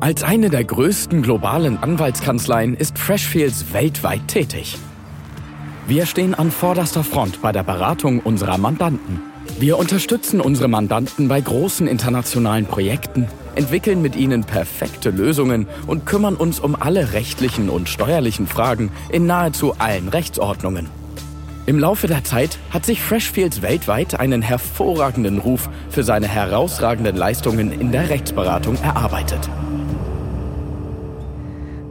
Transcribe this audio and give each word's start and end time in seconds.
Als 0.00 0.22
eine 0.22 0.48
der 0.48 0.62
größten 0.62 1.22
globalen 1.22 1.76
Anwaltskanzleien 1.76 2.74
ist 2.74 2.96
Freshfields 2.96 3.72
weltweit 3.72 4.28
tätig. 4.28 4.78
Wir 5.88 6.06
stehen 6.06 6.34
an 6.34 6.52
vorderster 6.52 7.02
Front 7.02 7.42
bei 7.42 7.50
der 7.50 7.64
Beratung 7.64 8.20
unserer 8.20 8.58
Mandanten. 8.58 9.20
Wir 9.58 9.76
unterstützen 9.76 10.40
unsere 10.40 10.68
Mandanten 10.68 11.26
bei 11.26 11.40
großen 11.40 11.88
internationalen 11.88 12.66
Projekten, 12.66 13.26
entwickeln 13.56 14.00
mit 14.00 14.14
ihnen 14.14 14.44
perfekte 14.44 15.10
Lösungen 15.10 15.66
und 15.88 16.06
kümmern 16.06 16.36
uns 16.36 16.60
um 16.60 16.76
alle 16.80 17.12
rechtlichen 17.12 17.68
und 17.68 17.88
steuerlichen 17.88 18.46
Fragen 18.46 18.92
in 19.10 19.26
nahezu 19.26 19.74
allen 19.78 20.06
Rechtsordnungen. 20.06 20.86
Im 21.66 21.80
Laufe 21.80 22.06
der 22.06 22.22
Zeit 22.22 22.56
hat 22.70 22.86
sich 22.86 23.02
Freshfields 23.02 23.62
weltweit 23.62 24.20
einen 24.20 24.42
hervorragenden 24.42 25.38
Ruf 25.38 25.68
für 25.90 26.04
seine 26.04 26.28
herausragenden 26.28 27.16
Leistungen 27.16 27.72
in 27.72 27.90
der 27.90 28.10
Rechtsberatung 28.10 28.76
erarbeitet. 28.80 29.50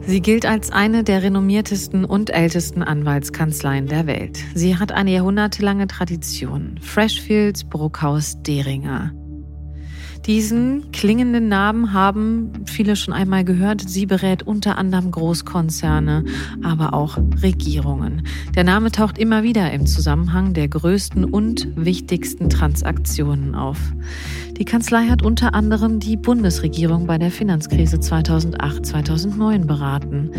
Sie 0.08 0.22
gilt 0.22 0.46
als 0.46 0.70
eine 0.70 1.04
der 1.04 1.22
renommiertesten 1.22 2.06
und 2.06 2.30
ältesten 2.30 2.82
Anwaltskanzleien 2.82 3.88
der 3.88 4.06
Welt. 4.06 4.38
Sie 4.54 4.78
hat 4.78 4.90
eine 4.90 5.12
jahrhundertelange 5.12 5.86
Tradition. 5.86 6.80
Freshfields 6.80 7.64
Bruckhaus 7.64 8.42
Deringer. 8.42 9.12
Diesen 10.24 10.92
klingenden 10.92 11.48
Namen 11.48 11.92
haben 11.92 12.64
viele 12.64 12.96
schon 12.96 13.12
einmal 13.12 13.44
gehört. 13.44 13.82
Sie 13.86 14.06
berät 14.06 14.42
unter 14.44 14.78
anderem 14.78 15.10
Großkonzerne, 15.10 16.24
aber 16.62 16.94
auch 16.94 17.18
Regierungen. 17.42 18.26
Der 18.54 18.64
Name 18.64 18.90
taucht 18.90 19.18
immer 19.18 19.42
wieder 19.42 19.70
im 19.72 19.86
Zusammenhang 19.86 20.54
der 20.54 20.68
größten 20.68 21.26
und 21.26 21.68
wichtigsten 21.76 22.48
Transaktionen 22.48 23.54
auf. 23.54 23.78
Die 24.58 24.64
Kanzlei 24.64 25.06
hat 25.06 25.22
unter 25.22 25.54
anderem 25.54 26.00
die 26.00 26.16
Bundesregierung 26.16 27.06
bei 27.06 27.16
der 27.16 27.30
Finanzkrise 27.30 27.98
2008-2009 27.98 29.66
beraten. 29.66 30.32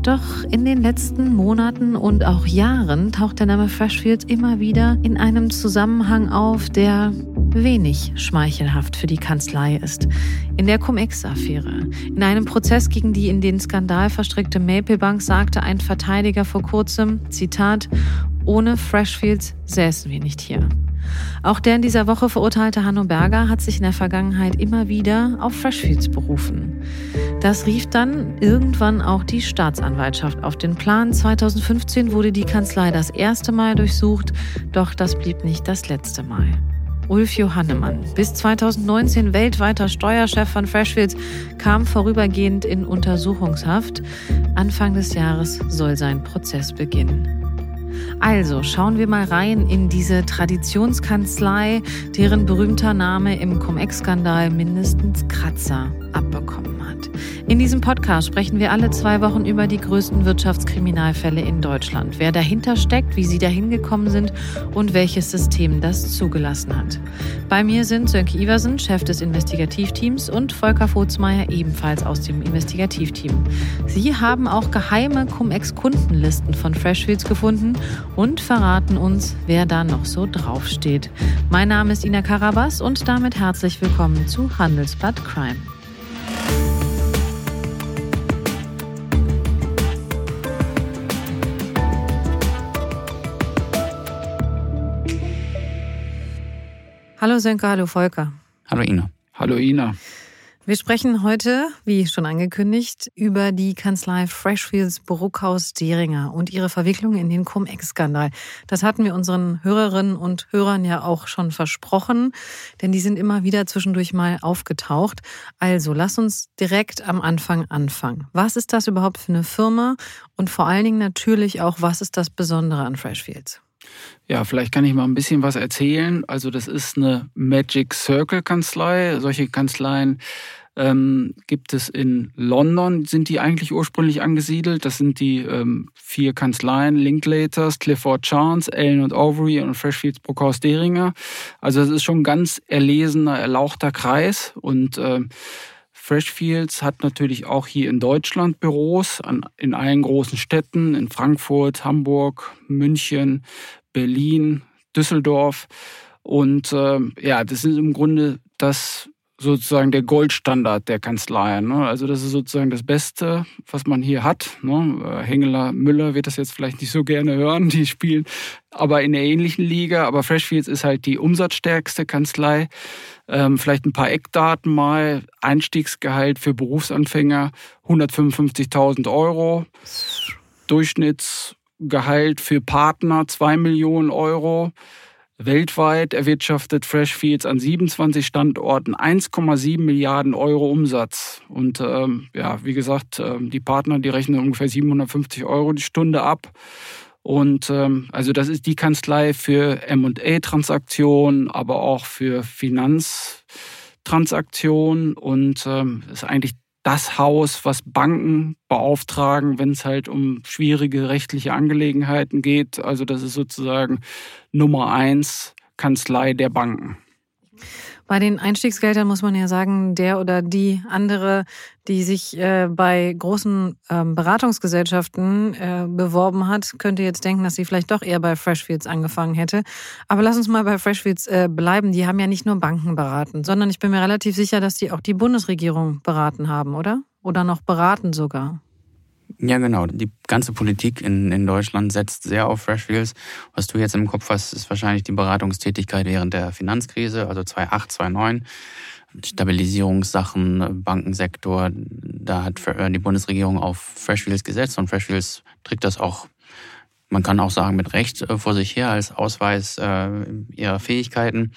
Doch 0.00 0.42
in 0.50 0.64
den 0.64 0.80
letzten 0.80 1.34
Monaten 1.34 1.94
und 1.94 2.24
auch 2.24 2.46
Jahren 2.46 3.12
taucht 3.12 3.40
der 3.40 3.46
Name 3.46 3.68
Freshfields 3.68 4.24
immer 4.24 4.58
wieder 4.58 4.96
in 5.02 5.18
einem 5.18 5.50
Zusammenhang 5.50 6.30
auf, 6.30 6.70
der 6.70 7.12
wenig 7.50 8.12
schmeichelhaft 8.14 8.96
für 8.96 9.06
die 9.06 9.18
Kanzlei 9.18 9.76
ist. 9.76 10.08
In 10.56 10.66
der 10.66 10.78
Cum-Ex-Affäre. 10.78 11.88
In 12.06 12.22
einem 12.22 12.46
Prozess 12.46 12.88
gegen 12.88 13.12
die 13.12 13.28
in 13.28 13.42
den 13.42 13.60
Skandal 13.60 14.08
verstrickte 14.08 14.60
Maple 14.60 14.96
Bank 14.96 15.20
sagte 15.20 15.62
ein 15.62 15.78
Verteidiger 15.78 16.46
vor 16.46 16.62
kurzem, 16.62 17.20
Zitat, 17.28 17.90
ohne 18.46 18.78
Freshfields 18.78 19.54
säßen 19.66 20.10
wir 20.10 20.20
nicht 20.20 20.40
hier. 20.40 20.66
Auch 21.42 21.60
der 21.60 21.76
in 21.76 21.82
dieser 21.82 22.06
Woche 22.06 22.28
verurteilte 22.28 22.84
Hanno 22.84 23.04
Berger 23.04 23.48
hat 23.48 23.60
sich 23.60 23.76
in 23.76 23.82
der 23.82 23.92
Vergangenheit 23.92 24.60
immer 24.60 24.88
wieder 24.88 25.38
auf 25.40 25.54
Freshfields 25.54 26.08
berufen. 26.08 26.82
Das 27.40 27.66
rief 27.66 27.86
dann 27.86 28.38
irgendwann 28.40 29.00
auch 29.00 29.22
die 29.22 29.40
Staatsanwaltschaft 29.40 30.42
auf 30.42 30.56
den 30.56 30.74
Plan. 30.74 31.12
2015 31.12 32.12
wurde 32.12 32.32
die 32.32 32.44
Kanzlei 32.44 32.90
das 32.90 33.10
erste 33.10 33.52
Mal 33.52 33.74
durchsucht, 33.74 34.32
doch 34.72 34.94
das 34.94 35.16
blieb 35.16 35.44
nicht 35.44 35.68
das 35.68 35.88
letzte 35.88 36.22
Mal. 36.22 36.48
Ulf 37.08 37.36
Johannemann, 37.36 38.00
bis 38.14 38.34
2019 38.34 39.32
weltweiter 39.32 39.88
Steuerchef 39.88 40.48
von 40.48 40.66
Freshfields, 40.66 41.16
kam 41.56 41.86
vorübergehend 41.86 42.64
in 42.64 42.84
Untersuchungshaft. 42.84 44.02
Anfang 44.56 44.94
des 44.94 45.14
Jahres 45.14 45.58
soll 45.68 45.96
sein 45.96 46.22
Prozess 46.22 46.72
beginnen. 46.72 47.47
Also 48.20 48.62
schauen 48.62 48.98
wir 48.98 49.06
mal 49.06 49.24
rein 49.24 49.68
in 49.68 49.88
diese 49.88 50.24
Traditionskanzlei, 50.24 51.82
deren 52.16 52.46
berühmter 52.46 52.94
Name 52.94 53.38
im 53.40 53.58
Cum-Ex-Skandal 53.58 54.50
mindestens 54.50 55.26
Kratzer 55.28 55.92
abbekommen 56.12 56.77
hat. 56.98 57.10
In 57.46 57.58
diesem 57.58 57.80
Podcast 57.80 58.28
sprechen 58.28 58.58
wir 58.58 58.72
alle 58.72 58.90
zwei 58.90 59.20
Wochen 59.20 59.44
über 59.44 59.66
die 59.66 59.78
größten 59.78 60.24
Wirtschaftskriminalfälle 60.24 61.40
in 61.40 61.60
Deutschland, 61.60 62.18
wer 62.18 62.32
dahinter 62.32 62.76
steckt, 62.76 63.16
wie 63.16 63.24
sie 63.24 63.38
dahin 63.38 63.70
gekommen 63.70 64.10
sind 64.10 64.32
und 64.74 64.94
welches 64.94 65.30
System 65.30 65.80
das 65.80 66.16
zugelassen 66.16 66.76
hat. 66.76 67.00
Bei 67.48 67.64
mir 67.64 67.84
sind 67.84 68.10
Sönke 68.10 68.38
Iversen, 68.38 68.78
Chef 68.78 69.04
des 69.04 69.20
Investigativteams, 69.20 70.28
und 70.28 70.52
Volker 70.52 70.88
Vogtsmeier, 70.88 71.48
ebenfalls 71.50 72.04
aus 72.04 72.20
dem 72.20 72.42
Investigativteam. 72.42 73.32
Sie 73.86 74.14
haben 74.14 74.46
auch 74.46 74.70
geheime 74.70 75.26
Cum-Ex-Kundenlisten 75.26 76.54
von 76.54 76.74
Freshfields 76.74 77.24
gefunden 77.24 77.74
und 78.16 78.40
verraten 78.40 78.96
uns, 78.98 79.34
wer 79.46 79.64
da 79.64 79.84
noch 79.84 80.04
so 80.04 80.26
draufsteht. 80.30 81.10
Mein 81.50 81.68
Name 81.68 81.92
ist 81.92 82.04
Ina 82.04 82.22
Karabas 82.22 82.80
und 82.80 83.08
damit 83.08 83.38
herzlich 83.38 83.80
willkommen 83.80 84.26
zu 84.26 84.58
Handelsblatt 84.58 85.24
Crime. 85.24 85.56
Hallo 97.20 97.40
Sönke, 97.40 97.66
hallo 97.66 97.86
Volker. 97.86 98.32
Hallo 98.68 98.82
Ina. 98.82 99.10
Hallo 99.34 99.56
Ina. 99.56 99.96
Wir 100.66 100.76
sprechen 100.76 101.24
heute, 101.24 101.68
wie 101.84 102.06
schon 102.06 102.26
angekündigt, 102.26 103.10
über 103.16 103.50
die 103.50 103.74
Kanzlei 103.74 104.28
Freshfields 104.28 105.00
Bruckhaus 105.00 105.72
Deringer 105.72 106.32
und 106.32 106.50
ihre 106.50 106.68
Verwicklung 106.68 107.16
in 107.16 107.28
den 107.28 107.44
Cum-Ex-Skandal. 107.44 108.30
Das 108.68 108.84
hatten 108.84 109.02
wir 109.02 109.16
unseren 109.16 109.58
Hörerinnen 109.64 110.14
und 110.14 110.46
Hörern 110.52 110.84
ja 110.84 111.02
auch 111.02 111.26
schon 111.26 111.50
versprochen, 111.50 112.30
denn 112.82 112.92
die 112.92 113.00
sind 113.00 113.18
immer 113.18 113.42
wieder 113.42 113.66
zwischendurch 113.66 114.12
mal 114.12 114.38
aufgetaucht. 114.40 115.22
Also, 115.58 115.92
lass 115.94 116.18
uns 116.18 116.54
direkt 116.60 117.02
am 117.02 117.20
Anfang 117.20 117.64
anfangen. 117.68 118.28
Was 118.32 118.54
ist 118.54 118.72
das 118.72 118.86
überhaupt 118.86 119.18
für 119.18 119.32
eine 119.32 119.42
Firma 119.42 119.96
und 120.36 120.50
vor 120.50 120.68
allen 120.68 120.84
Dingen 120.84 120.98
natürlich 120.98 121.62
auch, 121.62 121.78
was 121.80 122.00
ist 122.00 122.16
das 122.16 122.30
Besondere 122.30 122.84
an 122.84 122.94
Freshfields? 122.94 123.60
Ja, 124.26 124.44
vielleicht 124.44 124.72
kann 124.72 124.84
ich 124.84 124.94
mal 124.94 125.04
ein 125.04 125.14
bisschen 125.14 125.42
was 125.42 125.56
erzählen. 125.56 126.24
Also 126.26 126.50
das 126.50 126.68
ist 126.68 126.96
eine 126.96 127.30
Magic 127.34 127.94
Circle 127.94 128.42
Kanzlei. 128.42 129.18
Solche 129.20 129.48
Kanzleien 129.48 130.18
ähm, 130.78 131.34
gibt 131.48 131.72
es 131.74 131.88
in 131.88 132.30
London, 132.36 133.04
sind 133.04 133.28
die 133.28 133.40
eigentlich 133.40 133.72
ursprünglich 133.72 134.22
angesiedelt. 134.22 134.84
Das 134.84 134.96
sind 134.96 135.18
die 135.18 135.38
ähm, 135.38 135.88
vier 135.94 136.34
Kanzleien, 136.34 136.94
Linklaters, 136.94 137.80
Clifford 137.80 138.22
Chance, 138.22 138.72
Allen 138.72 139.02
und 139.02 139.12
Overy 139.12 139.60
und 139.60 139.74
Freshfields 139.74 140.20
Brockhaus 140.20 140.60
Deringer. 140.60 141.14
Also 141.60 141.80
das 141.80 141.90
ist 141.90 142.04
schon 142.04 142.20
ein 142.20 142.24
ganz 142.24 142.62
erlesener, 142.68 143.38
erlauchter 143.38 143.90
Kreis 143.90 144.52
und 144.54 144.98
ähm, 144.98 145.30
Freshfields 146.08 146.80
hat 146.80 147.02
natürlich 147.02 147.44
auch 147.44 147.66
hier 147.66 147.90
in 147.90 148.00
Deutschland 148.00 148.60
Büros 148.60 149.20
an, 149.20 149.42
in 149.58 149.74
allen 149.74 150.00
großen 150.00 150.38
Städten, 150.38 150.94
in 150.94 151.10
Frankfurt, 151.10 151.84
Hamburg, 151.84 152.56
München, 152.66 153.44
Berlin, 153.92 154.62
Düsseldorf. 154.96 155.68
Und 156.22 156.72
äh, 156.72 156.98
ja, 157.20 157.44
das 157.44 157.66
ist 157.66 157.76
im 157.76 157.92
Grunde 157.92 158.40
das 158.56 159.10
sozusagen 159.40 159.92
der 159.92 160.02
Goldstandard 160.02 160.88
der 160.88 160.98
Kanzleien. 160.98 161.68
Ne? 161.68 161.86
Also 161.86 162.06
das 162.06 162.22
ist 162.22 162.32
sozusagen 162.32 162.70
das 162.70 162.82
Beste, 162.82 163.46
was 163.70 163.86
man 163.86 164.02
hier 164.02 164.24
hat. 164.24 164.58
Ne? 164.62 165.00
Äh, 165.04 165.24
Hengeler, 165.24 165.72
Müller 165.72 166.14
wird 166.14 166.26
das 166.26 166.36
jetzt 166.36 166.52
vielleicht 166.52 166.80
nicht 166.80 166.90
so 166.90 167.04
gerne 167.04 167.36
hören, 167.36 167.68
die 167.68 167.86
spielen 167.86 168.24
aber 168.70 169.02
in 169.02 169.12
der 169.12 169.22
ähnlichen 169.22 169.64
Liga. 169.64 170.06
Aber 170.06 170.22
Freshfields 170.22 170.68
ist 170.68 170.84
halt 170.84 171.06
die 171.06 171.18
umsatzstärkste 171.18 172.04
Kanzlei. 172.04 172.68
Ähm, 173.28 173.58
vielleicht 173.58 173.86
ein 173.86 173.92
paar 173.92 174.10
Eckdaten 174.10 174.74
mal. 174.74 175.22
Einstiegsgehalt 175.40 176.38
für 176.38 176.54
Berufsanfänger 176.54 177.52
155.000 177.86 179.10
Euro. 179.10 179.66
Durchschnittsgehalt 180.66 182.40
für 182.40 182.60
Partner 182.60 183.26
2 183.26 183.56
Millionen 183.56 184.10
Euro. 184.10 184.72
Weltweit 185.38 186.12
erwirtschaftet 186.14 186.84
Freshfields 186.84 187.46
an 187.46 187.60
27 187.60 188.26
Standorten 188.26 188.96
1,7 188.96 189.80
Milliarden 189.80 190.34
Euro 190.34 190.68
Umsatz. 190.68 191.40
Und 191.48 191.80
ähm, 191.80 192.26
ja, 192.34 192.58
wie 192.64 192.74
gesagt, 192.74 193.20
äh, 193.20 193.36
die 193.40 193.60
Partner, 193.60 194.00
die 194.00 194.08
rechnen 194.08 194.40
ungefähr 194.40 194.68
750 194.68 195.44
Euro 195.44 195.72
die 195.72 195.82
Stunde 195.82 196.22
ab. 196.22 196.50
Und 197.22 197.70
ähm, 197.70 198.08
also 198.10 198.32
das 198.32 198.48
ist 198.48 198.66
die 198.66 198.74
Kanzlei 198.74 199.32
für 199.32 199.86
M&A-Transaktionen, 199.86 201.48
aber 201.50 201.82
auch 201.82 202.04
für 202.04 202.42
Finanztransaktionen 202.42 205.14
und 205.14 205.64
ähm, 205.66 206.02
ist 206.12 206.24
eigentlich 206.24 206.54
das 206.88 207.18
Haus, 207.18 207.66
was 207.66 207.82
Banken 207.84 208.56
beauftragen, 208.66 209.58
wenn 209.58 209.72
es 209.72 209.84
halt 209.84 210.08
um 210.08 210.40
schwierige 210.46 211.10
rechtliche 211.10 211.52
Angelegenheiten 211.52 212.40
geht. 212.40 212.82
Also 212.82 213.04
das 213.04 213.22
ist 213.22 213.34
sozusagen 213.34 214.00
Nummer 214.52 214.90
eins 214.90 215.54
Kanzlei 215.76 216.32
der 216.32 216.48
Banken. 216.48 216.96
Bei 218.08 218.18
den 218.18 218.40
Einstiegsgeldern 218.40 219.06
muss 219.06 219.22
man 219.22 219.36
ja 219.36 219.46
sagen, 219.46 219.94
der 219.94 220.18
oder 220.18 220.42
die 220.42 220.82
andere, 220.88 221.44
die 221.86 222.02
sich 222.02 222.36
äh, 222.36 222.66
bei 222.68 223.14
großen 223.16 223.76
ähm, 223.88 224.16
Beratungsgesellschaften 224.16 225.54
äh, 225.54 225.86
beworben 225.88 226.48
hat, 226.48 226.72
könnte 226.78 227.04
jetzt 227.04 227.24
denken, 227.24 227.44
dass 227.44 227.54
sie 227.54 227.64
vielleicht 227.64 227.92
doch 227.92 228.02
eher 228.02 228.18
bei 228.18 228.34
Freshfields 228.34 228.88
angefangen 228.88 229.34
hätte. 229.34 229.62
Aber 230.08 230.22
lass 230.22 230.36
uns 230.36 230.48
mal 230.48 230.64
bei 230.64 230.78
Freshfields 230.78 231.28
äh, 231.28 231.48
bleiben. 231.48 231.92
Die 231.92 232.06
haben 232.06 232.18
ja 232.18 232.26
nicht 232.26 232.46
nur 232.46 232.56
Banken 232.56 232.96
beraten, 232.96 233.44
sondern 233.44 233.70
ich 233.70 233.78
bin 233.78 233.92
mir 233.92 234.02
relativ 234.02 234.34
sicher, 234.34 234.60
dass 234.60 234.74
die 234.74 234.90
auch 234.90 235.00
die 235.00 235.14
Bundesregierung 235.14 236.00
beraten 236.02 236.48
haben, 236.48 236.74
oder? 236.74 237.02
oder 237.22 237.44
noch 237.44 237.60
beraten 237.60 238.12
sogar. 238.12 238.60
Ja, 239.40 239.58
genau. 239.58 239.86
Die 239.86 240.10
ganze 240.26 240.52
Politik 240.52 241.00
in, 241.00 241.30
in 241.30 241.46
Deutschland 241.46 241.92
setzt 241.92 242.24
sehr 242.24 242.48
auf 242.48 242.62
Freshfields. 242.62 243.14
Was 243.54 243.68
du 243.68 243.78
jetzt 243.78 243.94
im 243.94 244.08
Kopf 244.08 244.28
hast, 244.30 244.52
ist 244.52 244.68
wahrscheinlich 244.68 245.04
die 245.04 245.12
Beratungstätigkeit 245.12 246.06
während 246.06 246.34
der 246.34 246.50
Finanzkrise, 246.50 247.28
also 247.28 247.44
2008, 247.44 247.92
2009. 247.92 248.44
Stabilisierungssachen, 249.24 250.82
Bankensektor, 250.82 251.70
da 251.72 252.44
hat 252.44 252.66
äh, 252.66 252.90
die 252.90 252.98
Bundesregierung 252.98 253.58
auf 253.58 253.78
Freshfields 253.78 254.44
gesetzt 254.44 254.76
und 254.78 254.88
Freshfields 254.88 255.42
trägt 255.64 255.84
das 255.84 255.98
auch, 255.98 256.28
man 257.08 257.22
kann 257.22 257.40
auch 257.40 257.50
sagen, 257.50 257.76
mit 257.76 257.94
Recht 257.94 258.22
äh, 258.22 258.38
vor 258.38 258.54
sich 258.54 258.76
her 258.76 258.90
als 258.90 259.12
Ausweis 259.12 259.78
äh, 259.78 260.10
ihrer 260.50 260.78
Fähigkeiten. 260.78 261.52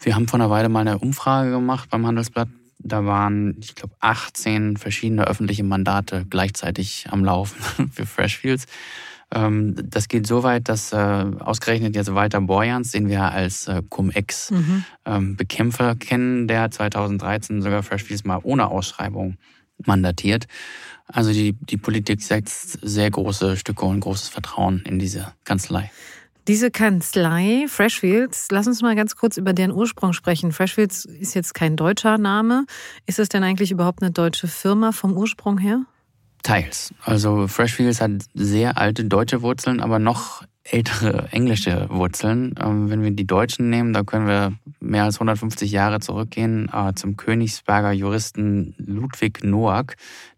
Wir 0.00 0.16
haben 0.16 0.28
vor 0.28 0.40
einer 0.40 0.50
Weile 0.50 0.68
mal 0.68 0.80
eine 0.80 0.98
Umfrage 0.98 1.50
gemacht 1.50 1.88
beim 1.88 2.06
Handelsblatt 2.06 2.48
da 2.78 3.04
waren, 3.04 3.56
ich 3.60 3.74
glaube, 3.74 3.94
18 4.00 4.76
verschiedene 4.76 5.26
öffentliche 5.26 5.64
Mandate 5.64 6.26
gleichzeitig 6.28 7.06
am 7.10 7.24
Laufen 7.24 7.90
für 7.92 8.06
Freshfields. 8.06 8.66
Ähm, 9.34 9.74
das 9.90 10.08
geht 10.08 10.26
so 10.26 10.42
weit, 10.42 10.68
dass 10.68 10.92
äh, 10.92 10.96
ausgerechnet 10.96 11.96
jetzt 11.96 12.14
Walter 12.14 12.40
Borjans, 12.40 12.92
den 12.92 13.08
wir 13.08 13.24
als 13.24 13.66
äh, 13.66 13.82
Cum-Ex-Bekämpfer 13.88 15.94
mhm. 15.94 15.98
kennen, 15.98 16.48
der 16.48 16.70
2013 16.70 17.62
sogar 17.62 17.82
Freshfields 17.82 18.24
mal 18.24 18.40
ohne 18.42 18.68
Ausschreibung 18.68 19.36
mandatiert. 19.84 20.46
Also 21.08 21.32
die, 21.32 21.52
die 21.52 21.76
Politik 21.76 22.22
setzt 22.22 22.78
sehr 22.82 23.10
große 23.10 23.56
Stücke 23.56 23.84
und 23.84 24.00
großes 24.00 24.28
Vertrauen 24.28 24.82
in 24.86 24.98
diese 24.98 25.32
Kanzlei. 25.44 25.90
Diese 26.48 26.70
Kanzlei 26.70 27.66
Freshfields, 27.66 28.46
lass 28.52 28.68
uns 28.68 28.80
mal 28.80 28.94
ganz 28.94 29.16
kurz 29.16 29.36
über 29.36 29.52
deren 29.52 29.72
Ursprung 29.72 30.12
sprechen. 30.12 30.52
Freshfields 30.52 31.04
ist 31.04 31.34
jetzt 31.34 31.54
kein 31.54 31.74
deutscher 31.74 32.18
Name. 32.18 32.66
Ist 33.04 33.18
es 33.18 33.28
denn 33.28 33.42
eigentlich 33.42 33.72
überhaupt 33.72 34.00
eine 34.00 34.12
deutsche 34.12 34.46
Firma 34.46 34.92
vom 34.92 35.16
Ursprung 35.16 35.58
her? 35.58 35.82
Teils. 36.44 36.94
Also 37.02 37.48
Freshfields 37.48 38.00
hat 38.00 38.12
sehr 38.34 38.78
alte 38.78 39.04
deutsche 39.06 39.42
Wurzeln, 39.42 39.80
aber 39.80 39.98
noch 39.98 40.44
ältere 40.62 41.26
englische 41.32 41.88
Wurzeln. 41.90 42.54
Ähm, 42.62 42.90
wenn 42.90 43.02
wir 43.02 43.10
die 43.10 43.26
Deutschen 43.26 43.68
nehmen, 43.68 43.92
da 43.92 44.04
können 44.04 44.28
wir 44.28 44.52
mehr 44.78 45.02
als 45.02 45.16
150 45.16 45.72
Jahre 45.72 45.98
zurückgehen 45.98 46.70
äh, 46.72 46.94
zum 46.94 47.16
Königsberger 47.16 47.90
Juristen 47.90 48.76
Ludwig 48.78 49.42
Noack, 49.42 49.96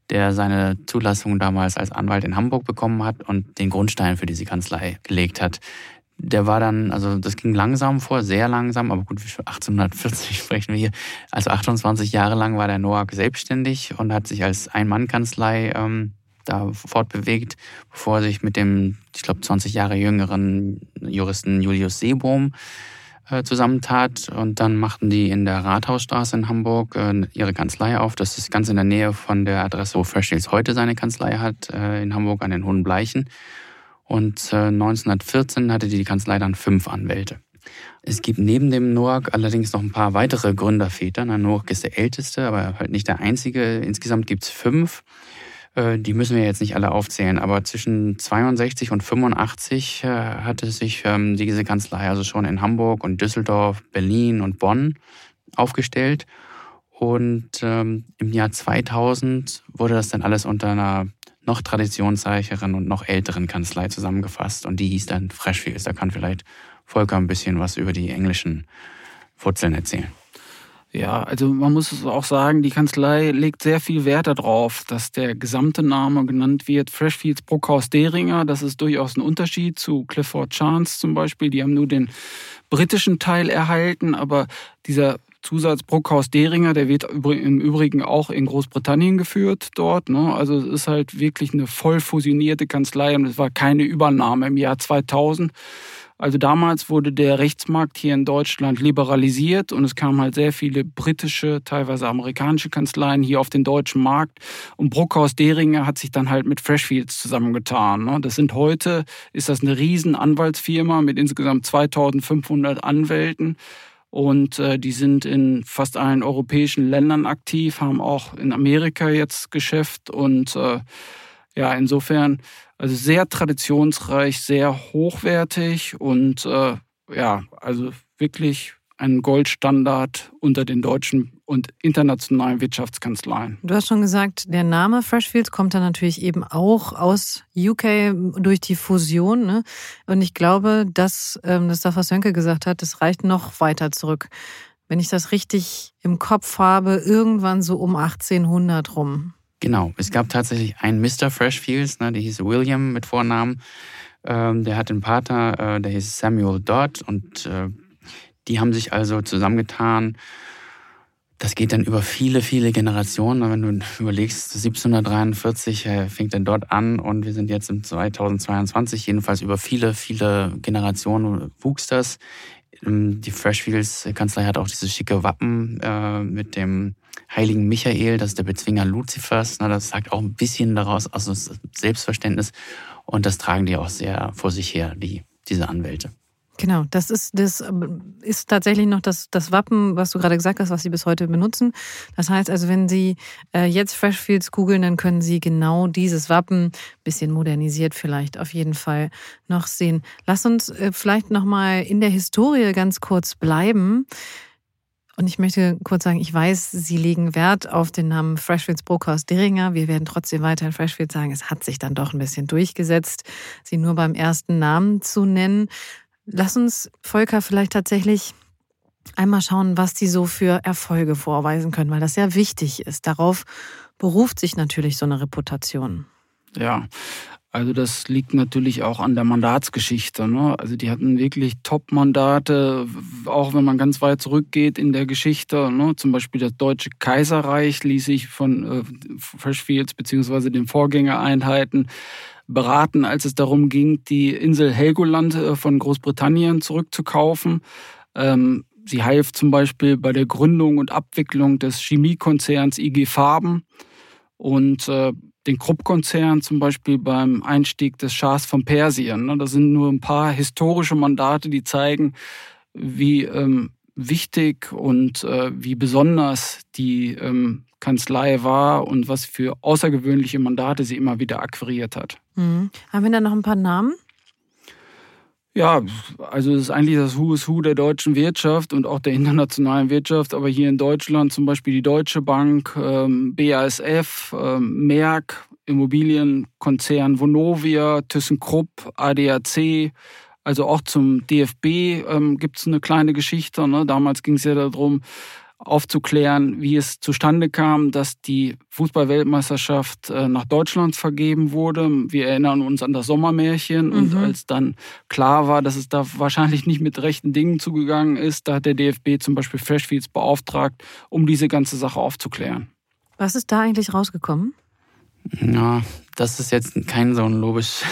der 0.08 0.32
seine 0.32 0.78
Zulassung 0.86 1.38
damals 1.38 1.76
als 1.76 1.92
Anwalt 1.92 2.24
in 2.24 2.34
Hamburg 2.34 2.64
bekommen 2.64 3.04
hat 3.04 3.28
und 3.28 3.58
den 3.58 3.68
Grundstein 3.68 4.16
für 4.16 4.24
diese 4.24 4.46
Kanzlei 4.46 4.98
gelegt 5.02 5.42
hat 5.42 5.60
der 6.18 6.46
war 6.46 6.58
dann, 6.58 6.90
also 6.90 7.16
das 7.16 7.36
ging 7.36 7.54
langsam 7.54 8.00
vor, 8.00 8.22
sehr 8.22 8.48
langsam, 8.48 8.90
aber 8.90 9.04
gut, 9.04 9.20
1840 9.20 10.38
sprechen 10.42 10.72
wir 10.72 10.78
hier. 10.78 10.90
Also 11.30 11.50
28 11.50 12.12
Jahre 12.12 12.34
lang 12.34 12.58
war 12.58 12.66
der 12.66 12.78
Noack 12.78 13.12
selbstständig 13.12 13.94
und 13.98 14.12
hat 14.12 14.26
sich 14.26 14.42
als 14.42 14.68
Ein-Mann-Kanzlei 14.68 15.72
ähm, 15.74 16.14
da 16.44 16.72
fortbewegt, 16.72 17.56
bevor 17.90 18.16
er 18.16 18.22
sich 18.24 18.42
mit 18.42 18.56
dem, 18.56 18.98
ich 19.14 19.22
glaube, 19.22 19.40
20 19.40 19.74
Jahre 19.74 19.94
jüngeren 19.94 20.80
Juristen 21.00 21.62
Julius 21.62 22.00
Seebohm 22.00 22.52
äh, 23.30 23.44
zusammentat. 23.44 24.28
Und 24.28 24.58
dann 24.58 24.76
machten 24.76 25.10
die 25.10 25.30
in 25.30 25.44
der 25.44 25.64
Rathausstraße 25.64 26.36
in 26.36 26.48
Hamburg 26.48 26.96
äh, 26.96 27.26
ihre 27.32 27.52
Kanzlei 27.52 27.98
auf. 27.98 28.16
Das 28.16 28.38
ist 28.38 28.50
ganz 28.50 28.68
in 28.68 28.76
der 28.76 28.84
Nähe 28.84 29.12
von 29.12 29.44
der 29.44 29.62
Adresse, 29.62 29.98
wo 29.98 30.04
Freshfields 30.04 30.50
heute 30.50 30.74
seine 30.74 30.94
Kanzlei 30.94 31.38
hat, 31.38 31.70
äh, 31.70 32.02
in 32.02 32.14
Hamburg 32.14 32.42
an 32.42 32.50
den 32.50 32.64
Hohen 32.64 32.82
Bleichen. 32.82 33.28
Und 34.08 34.52
1914 34.52 35.68
äh, 35.68 35.72
hatte 35.72 35.88
die 35.88 36.02
Kanzlei 36.02 36.38
dann 36.38 36.54
fünf 36.54 36.88
Anwälte. 36.88 37.40
Es 38.02 38.22
gibt 38.22 38.38
neben 38.38 38.70
dem 38.70 38.94
Noack 38.94 39.34
allerdings 39.34 39.72
noch 39.74 39.82
ein 39.82 39.92
paar 39.92 40.14
weitere 40.14 40.54
Gründerväter. 40.54 41.26
Na, 41.26 41.36
Noack 41.36 41.70
ist 41.70 41.84
der 41.84 41.98
älteste, 41.98 42.46
aber 42.46 42.78
halt 42.78 42.90
nicht 42.90 43.06
der 43.06 43.20
einzige. 43.20 43.78
Insgesamt 43.78 44.26
gibt 44.26 44.44
es 44.44 44.48
fünf. 44.48 45.02
Äh, 45.74 45.98
die 45.98 46.14
müssen 46.14 46.36
wir 46.36 46.44
jetzt 46.44 46.62
nicht 46.62 46.74
alle 46.74 46.90
aufzählen, 46.90 47.38
aber 47.38 47.64
zwischen 47.64 48.18
62 48.18 48.92
und 48.92 49.02
85 49.02 50.04
äh, 50.04 50.08
hatte 50.08 50.70
sich 50.70 51.02
ähm, 51.04 51.36
diese 51.36 51.64
Kanzlei 51.64 52.08
also 52.08 52.24
schon 52.24 52.46
in 52.46 52.62
Hamburg 52.62 53.04
und 53.04 53.20
Düsseldorf, 53.20 53.82
Berlin 53.92 54.40
und 54.40 54.58
Bonn 54.58 54.94
aufgestellt. 55.54 56.24
Und 56.90 57.60
ähm, 57.62 58.06
im 58.16 58.32
Jahr 58.32 58.50
2000 58.50 59.64
wurde 59.72 59.94
das 59.94 60.08
dann 60.08 60.22
alles 60.22 60.46
unter 60.46 60.70
einer 60.70 61.06
noch 61.48 61.62
traditionsreicheren 61.62 62.74
und 62.74 62.86
noch 62.86 63.08
älteren 63.08 63.48
Kanzlei 63.48 63.88
zusammengefasst 63.88 64.66
und 64.66 64.78
die 64.78 64.88
hieß 64.88 65.06
dann 65.06 65.30
Freshfields. 65.30 65.82
Da 65.82 65.92
kann 65.92 66.12
vielleicht 66.12 66.44
Volker 66.84 67.16
ein 67.16 67.26
bisschen 67.26 67.58
was 67.58 67.76
über 67.76 67.92
die 67.92 68.10
englischen 68.10 68.66
Wurzeln 69.38 69.74
erzählen. 69.74 70.12
Ja, 70.90 71.22
also 71.22 71.52
man 71.52 71.74
muss 71.74 72.06
auch 72.06 72.24
sagen, 72.24 72.62
die 72.62 72.70
Kanzlei 72.70 73.30
legt 73.30 73.62
sehr 73.62 73.78
viel 73.78 74.06
Wert 74.06 74.26
darauf, 74.26 74.84
dass 74.88 75.12
der 75.12 75.34
gesamte 75.34 75.82
Name 75.82 76.24
genannt 76.24 76.66
wird. 76.66 76.88
Freshfields 76.88 77.42
Bruckhaus 77.42 77.90
Deringer, 77.90 78.46
das 78.46 78.62
ist 78.62 78.80
durchaus 78.80 79.16
ein 79.16 79.20
Unterschied 79.20 79.78
zu 79.78 80.04
Clifford 80.06 80.50
Chance 80.50 80.98
zum 80.98 81.12
Beispiel. 81.12 81.50
Die 81.50 81.62
haben 81.62 81.74
nur 81.74 81.86
den 81.86 82.08
britischen 82.70 83.18
Teil 83.18 83.50
erhalten, 83.50 84.14
aber 84.14 84.46
dieser 84.86 85.18
Zusatz 85.42 85.82
Bruckhaus 85.82 86.30
Deringer, 86.30 86.74
der 86.74 86.88
wird 86.88 87.04
im 87.04 87.60
Übrigen 87.60 88.02
auch 88.02 88.30
in 88.30 88.46
Großbritannien 88.46 89.18
geführt 89.18 89.70
dort. 89.74 90.08
Ne? 90.08 90.34
Also 90.34 90.56
es 90.56 90.66
ist 90.66 90.88
halt 90.88 91.18
wirklich 91.18 91.52
eine 91.52 91.66
voll 91.66 92.00
fusionierte 92.00 92.66
Kanzlei 92.66 93.14
und 93.14 93.26
es 93.26 93.38
war 93.38 93.50
keine 93.50 93.84
Übernahme 93.84 94.46
im 94.48 94.56
Jahr 94.56 94.78
2000. 94.78 95.52
Also 96.20 96.36
damals 96.36 96.90
wurde 96.90 97.12
der 97.12 97.38
Rechtsmarkt 97.38 97.96
hier 97.96 98.12
in 98.12 98.24
Deutschland 98.24 98.80
liberalisiert 98.80 99.70
und 99.70 99.84
es 99.84 99.94
kamen 99.94 100.20
halt 100.20 100.34
sehr 100.34 100.52
viele 100.52 100.84
britische, 100.84 101.62
teilweise 101.64 102.08
amerikanische 102.08 102.70
Kanzleien 102.70 103.22
hier 103.22 103.38
auf 103.38 103.50
den 103.50 103.62
deutschen 103.62 104.02
Markt. 104.02 104.40
Und 104.76 104.90
Bruckhaus 104.90 105.36
Deringer 105.36 105.86
hat 105.86 105.96
sich 105.96 106.10
dann 106.10 106.28
halt 106.28 106.44
mit 106.44 106.60
Freshfields 106.60 107.20
zusammengetan. 107.20 108.04
Ne? 108.04 108.20
Das 108.20 108.34
sind 108.34 108.52
heute, 108.52 109.04
ist 109.32 109.48
das 109.48 109.62
eine 109.62 109.78
riesen 109.78 110.16
Anwaltsfirma 110.16 111.02
mit 111.02 111.20
insgesamt 111.20 111.64
2500 111.64 112.82
Anwälten. 112.82 113.56
Und 114.10 114.58
äh, 114.58 114.78
die 114.78 114.92
sind 114.92 115.24
in 115.24 115.62
fast 115.64 115.96
allen 115.96 116.22
europäischen 116.22 116.88
Ländern 116.88 117.26
aktiv, 117.26 117.80
haben 117.80 118.00
auch 118.00 118.34
in 118.34 118.52
Amerika 118.52 119.08
jetzt 119.10 119.50
Geschäft. 119.50 120.10
Und 120.10 120.56
äh, 120.56 120.80
ja, 121.56 121.74
insofern, 121.74 122.40
also 122.78 122.94
sehr 122.94 123.28
traditionsreich, 123.28 124.40
sehr 124.40 124.92
hochwertig 124.92 126.00
und 126.00 126.46
äh, 126.46 126.76
ja, 127.14 127.42
also 127.60 127.90
wirklich 128.16 128.74
ein 128.96 129.22
Goldstandard 129.22 130.32
unter 130.40 130.64
den 130.64 130.82
deutschen 130.82 131.37
und 131.48 131.68
internationalen 131.80 132.60
Wirtschaftskanzleien. 132.60 133.56
Du 133.62 133.74
hast 133.74 133.86
schon 133.86 134.02
gesagt, 134.02 134.52
der 134.52 134.64
Name 134.64 135.02
Freshfields 135.02 135.50
kommt 135.50 135.72
dann 135.72 135.80
natürlich 135.80 136.20
eben 136.20 136.44
auch 136.44 136.92
aus 136.92 137.42
UK 137.56 138.12
durch 138.36 138.60
die 138.60 138.76
Fusion. 138.76 139.46
Ne? 139.46 139.62
Und 140.06 140.20
ich 140.20 140.34
glaube, 140.34 140.84
dass 140.92 141.40
ähm, 141.44 141.68
das, 141.68 141.84
was 141.84 142.08
Sönke 142.08 142.34
gesagt 142.34 142.66
hat, 142.66 142.82
das 142.82 143.00
reicht 143.00 143.24
noch 143.24 143.60
weiter 143.60 143.90
zurück. 143.90 144.28
Wenn 144.88 145.00
ich 145.00 145.08
das 145.08 145.32
richtig 145.32 145.94
im 146.02 146.18
Kopf 146.18 146.58
habe, 146.58 146.96
irgendwann 146.96 147.62
so 147.62 147.78
um 147.78 147.96
1800 147.96 148.94
rum. 148.94 149.32
Genau, 149.60 149.94
es 149.96 150.10
gab 150.10 150.28
tatsächlich 150.28 150.76
einen 150.80 151.00
Mr. 151.00 151.30
Freshfields, 151.30 151.98
ne, 151.98 152.12
der 152.12 152.20
hieß 152.20 152.44
William 152.44 152.92
mit 152.92 153.06
Vornamen. 153.06 153.62
Ähm, 154.22 154.64
der 154.64 154.76
hatte 154.76 154.92
einen 154.92 155.00
Pater, 155.00 155.76
äh, 155.76 155.80
der 155.80 155.92
hieß 155.92 156.18
Samuel 156.18 156.60
Dodd 156.60 157.00
und 157.06 157.46
äh, 157.46 157.70
die 158.48 158.60
haben 158.60 158.74
sich 158.74 158.92
also 158.92 159.22
zusammengetan. 159.22 160.18
Das 161.38 161.54
geht 161.54 161.72
dann 161.72 161.84
über 161.84 162.02
viele, 162.02 162.42
viele 162.42 162.72
Generationen. 162.72 163.48
Wenn 163.48 163.62
du 163.62 163.86
überlegst, 164.00 164.56
1743 164.56 165.86
äh, 165.86 166.08
fängt 166.08 166.34
er 166.34 166.40
dort 166.40 166.72
an 166.72 166.98
und 166.98 167.24
wir 167.24 167.32
sind 167.32 167.48
jetzt 167.48 167.70
im 167.70 167.84
2022, 167.84 169.06
jedenfalls 169.06 169.40
über 169.40 169.56
viele, 169.56 169.94
viele 169.94 170.52
Generationen 170.60 171.52
wuchs 171.60 171.86
das. 171.86 172.18
Ähm, 172.84 173.20
die 173.20 173.30
Freshfields 173.30 174.08
Kanzlei 174.14 174.44
hat 174.44 174.58
auch 174.58 174.66
dieses 174.66 174.92
schicke 174.92 175.22
Wappen 175.22 175.78
äh, 175.80 176.24
mit 176.24 176.56
dem 176.56 176.96
heiligen 177.34 177.68
Michael, 177.68 178.18
das 178.18 178.30
ist 178.30 178.38
der 178.38 178.44
Bezwinger 178.44 178.84
Luzifers. 178.84 179.58
das 179.58 179.88
sagt 179.88 180.10
auch 180.12 180.20
ein 180.20 180.34
bisschen 180.34 180.74
daraus, 180.74 181.06
also 181.06 181.30
das 181.30 181.52
Selbstverständnis. 181.72 182.50
Und 183.04 183.26
das 183.26 183.38
tragen 183.38 183.66
die 183.66 183.76
auch 183.76 183.88
sehr 183.88 184.32
vor 184.34 184.50
sich 184.50 184.74
her, 184.74 184.94
die, 184.96 185.22
diese 185.48 185.68
Anwälte. 185.68 186.10
Genau, 186.58 186.84
das 186.90 187.10
ist, 187.10 187.38
das 187.38 187.60
ähm, 187.60 188.16
ist 188.20 188.48
tatsächlich 188.48 188.86
noch 188.86 189.00
das, 189.00 189.30
das 189.30 189.52
Wappen, 189.52 189.94
was 189.94 190.10
du 190.10 190.18
gerade 190.18 190.36
gesagt 190.36 190.58
hast, 190.58 190.70
was 190.70 190.82
sie 190.82 190.90
bis 190.90 191.06
heute 191.06 191.28
benutzen. 191.28 191.72
Das 192.16 192.28
heißt 192.30 192.50
also, 192.50 192.66
wenn 192.66 192.88
Sie 192.88 193.14
äh, 193.54 193.66
jetzt 193.66 193.94
Freshfields 193.94 194.50
googeln, 194.50 194.82
dann 194.82 194.96
können 194.96 195.22
Sie 195.22 195.38
genau 195.38 195.86
dieses 195.86 196.28
Wappen, 196.28 196.72
bisschen 197.04 197.30
modernisiert 197.30 197.94
vielleicht, 197.94 198.38
auf 198.38 198.52
jeden 198.52 198.74
Fall 198.74 199.10
noch 199.46 199.68
sehen. 199.68 200.02
Lass 200.26 200.44
uns 200.46 200.68
äh, 200.68 200.90
vielleicht 200.92 201.30
nochmal 201.30 201.84
in 201.84 202.00
der 202.00 202.10
Historie 202.10 202.72
ganz 202.72 203.00
kurz 203.00 203.36
bleiben. 203.36 204.06
Und 205.16 205.28
ich 205.28 205.38
möchte 205.38 205.78
kurz 205.84 206.04
sagen, 206.04 206.20
ich 206.20 206.32
weiß, 206.32 206.72
Sie 206.72 206.96
legen 206.96 207.36
Wert 207.36 207.68
auf 207.68 207.92
den 207.92 208.08
Namen 208.08 208.36
Freshfields 208.36 208.82
Brookhaus 208.82 209.26
Deringer. 209.26 209.74
Wir 209.74 209.86
werden 209.86 210.04
trotzdem 210.04 210.42
weiterhin 210.42 210.72
Freshfields 210.72 211.14
sagen. 211.14 211.30
Es 211.30 211.50
hat 211.50 211.62
sich 211.62 211.78
dann 211.78 211.94
doch 211.94 212.12
ein 212.12 212.18
bisschen 212.18 212.48
durchgesetzt, 212.48 213.22
Sie 213.62 213.76
nur 213.76 213.94
beim 213.94 214.14
ersten 214.14 214.58
Namen 214.58 215.02
zu 215.02 215.24
nennen. 215.24 215.68
Lass 216.30 216.56
uns, 216.56 216.90
Volker, 217.00 217.40
vielleicht 217.40 217.72
tatsächlich 217.72 218.34
einmal 219.16 219.40
schauen, 219.40 219.78
was 219.78 219.94
die 219.94 220.08
so 220.08 220.26
für 220.26 220.60
Erfolge 220.62 221.14
vorweisen 221.14 221.70
können, 221.70 221.90
weil 221.90 222.00
das 222.00 222.16
ja 222.16 222.34
wichtig 222.34 222.86
ist. 222.86 223.06
Darauf 223.06 223.44
beruft 223.96 224.38
sich 224.38 224.56
natürlich 224.56 224.98
so 224.98 225.06
eine 225.06 225.20
Reputation? 225.20 226.06
Ja, 226.54 226.86
also 227.50 227.72
das 227.72 228.08
liegt 228.08 228.34
natürlich 228.34 228.82
auch 228.82 229.00
an 229.00 229.14
der 229.14 229.24
Mandatsgeschichte. 229.24 230.28
Ne? 230.28 230.58
Also 230.58 230.76
die 230.76 230.90
hatten 230.90 231.16
wirklich 231.16 231.54
Top-Mandate, 231.62 232.86
auch 233.24 233.54
wenn 233.54 233.64
man 233.64 233.78
ganz 233.78 234.02
weit 234.02 234.20
zurückgeht 234.20 234.78
in 234.78 234.92
der 234.92 235.06
Geschichte. 235.06 235.70
Ne? 235.72 235.96
Zum 235.96 236.12
Beispiel 236.12 236.42
das 236.42 236.54
Deutsche 236.56 236.90
Kaiserreich 236.98 237.84
ließ 237.84 238.04
sich 238.04 238.28
von 238.28 238.64
äh, 238.64 238.82
Freshfields 239.18 239.94
beziehungsweise 239.94 240.50
den 240.50 240.66
Vorgängereinheiten 240.66 241.88
beraten, 242.48 243.04
als 243.04 243.24
es 243.24 243.34
darum 243.34 243.68
ging, 243.68 244.02
die 244.04 244.30
Insel 244.30 244.72
Helgoland 244.72 245.34
äh, 245.34 245.54
von 245.54 245.78
Großbritannien 245.78 246.60
zurückzukaufen. 246.60 247.60
Ähm, 248.14 248.64
sie 248.86 249.04
half 249.04 249.32
zum 249.32 249.50
Beispiel 249.50 249.96
bei 249.96 250.12
der 250.12 250.26
Gründung 250.26 250.78
und 250.78 250.90
Abwicklung 250.90 251.58
des 251.58 251.78
Chemiekonzerns 251.80 252.78
IG 252.78 253.06
Farben. 253.06 253.64
Und 254.38 254.88
äh, 254.88 255.12
den 255.46 255.58
Krupp-Konzern 255.58 256.42
zum 256.42 256.58
Beispiel 256.58 256.98
beim 256.98 257.42
Einstieg 257.42 257.98
des 257.98 258.12
Schahs 258.12 258.44
von 258.46 258.64
Persien. 258.64 259.26
Ne? 259.26 259.36
Das 259.38 259.52
sind 259.52 259.72
nur 259.72 259.90
ein 259.90 260.00
paar 260.00 260.30
historische 260.30 260.94
Mandate, 260.94 261.48
die 261.48 261.64
zeigen, 261.64 262.12
wie 262.74 263.24
ähm, 263.24 263.70
wichtig 263.98 264.72
und 264.72 265.24
äh, 265.24 265.50
wie 265.52 265.74
besonders 265.74 266.60
die 266.76 267.14
ähm, 267.14 267.64
Kanzlei 267.80 268.42
war 268.42 268.86
und 268.86 269.08
was 269.08 269.24
für 269.24 269.56
außergewöhnliche 269.60 270.38
Mandate 270.38 270.84
sie 270.84 270.96
immer 270.96 271.18
wieder 271.18 271.42
akquiriert 271.42 271.96
hat. 271.96 272.18
Mhm. 272.36 272.70
Haben 272.92 273.04
wir 273.04 273.10
da 273.10 273.20
noch 273.20 273.32
ein 273.32 273.42
paar 273.42 273.56
Namen? 273.56 273.94
Ja, 275.54 275.82
also 276.30 276.54
es 276.54 276.62
ist 276.62 276.70
eigentlich 276.70 276.96
das 276.96 277.18
Who 277.18 277.34
is 277.34 277.48
Who 277.48 277.62
der 277.62 277.74
deutschen 277.74 278.14
Wirtschaft 278.14 278.72
und 278.72 278.86
auch 278.86 279.00
der 279.00 279.12
internationalen 279.12 279.90
Wirtschaft. 279.90 280.32
Aber 280.32 280.48
hier 280.48 280.68
in 280.68 280.78
Deutschland 280.78 281.32
zum 281.32 281.46
Beispiel 281.46 281.74
die 281.74 281.82
Deutsche 281.82 282.22
Bank, 282.22 282.76
ähm, 282.80 283.34
BASF, 283.34 284.32
ähm, 284.38 284.86
Merck, 284.86 285.48
Immobilienkonzern 285.66 287.18
Vonovia, 287.18 288.02
ThyssenKrupp, 288.02 288.92
ADAC. 288.94 289.92
Also 290.48 290.66
auch 290.66 290.80
zum 290.80 291.26
DFB 291.26 291.66
ähm, 292.08 292.38
gibt 292.38 292.58
es 292.58 292.66
eine 292.66 292.80
kleine 292.80 293.12
Geschichte. 293.12 293.68
Ne? 293.68 293.84
Damals 293.84 294.22
ging 294.22 294.36
es 294.36 294.44
ja 294.44 294.54
darum, 294.54 295.02
aufzuklären, 295.58 296.62
wie 296.62 296.76
es 296.76 297.00
zustande 297.00 297.50
kam, 297.50 297.90
dass 297.90 298.18
die 298.22 298.56
Fußballweltmeisterschaft 298.70 300.08
äh, 300.08 300.26
nach 300.26 300.46
Deutschland 300.46 300.96
vergeben 300.96 301.52
wurde. 301.52 301.90
Wir 302.10 302.28
erinnern 302.28 302.62
uns 302.62 302.82
an 302.82 302.94
das 302.94 303.04
Sommermärchen 303.04 303.88
mhm. 303.88 303.92
und 303.92 304.14
als 304.14 304.46
dann 304.46 304.76
klar 305.10 305.48
war, 305.48 305.60
dass 305.60 305.76
es 305.76 305.90
da 305.90 306.06
wahrscheinlich 306.16 306.64
nicht 306.64 306.80
mit 306.80 307.02
rechten 307.02 307.34
Dingen 307.34 307.58
zugegangen 307.58 308.16
ist, 308.16 308.48
da 308.48 308.54
hat 308.54 308.64
der 308.64 308.72
DFB 308.72 309.20
zum 309.20 309.34
Beispiel 309.34 309.60
Freshfields 309.60 310.08
beauftragt, 310.08 310.82
um 311.10 311.26
diese 311.26 311.48
ganze 311.48 311.76
Sache 311.76 312.00
aufzuklären. 312.00 312.68
Was 313.18 313.34
ist 313.34 313.52
da 313.52 313.60
eigentlich 313.60 313.92
rausgekommen? 313.92 314.54
Ja, 315.40 315.82
das 316.16 316.40
ist 316.40 316.50
jetzt 316.50 316.74
kein 316.86 317.14
so 317.14 317.24
ein 317.24 317.34
Lobisch 317.34 317.82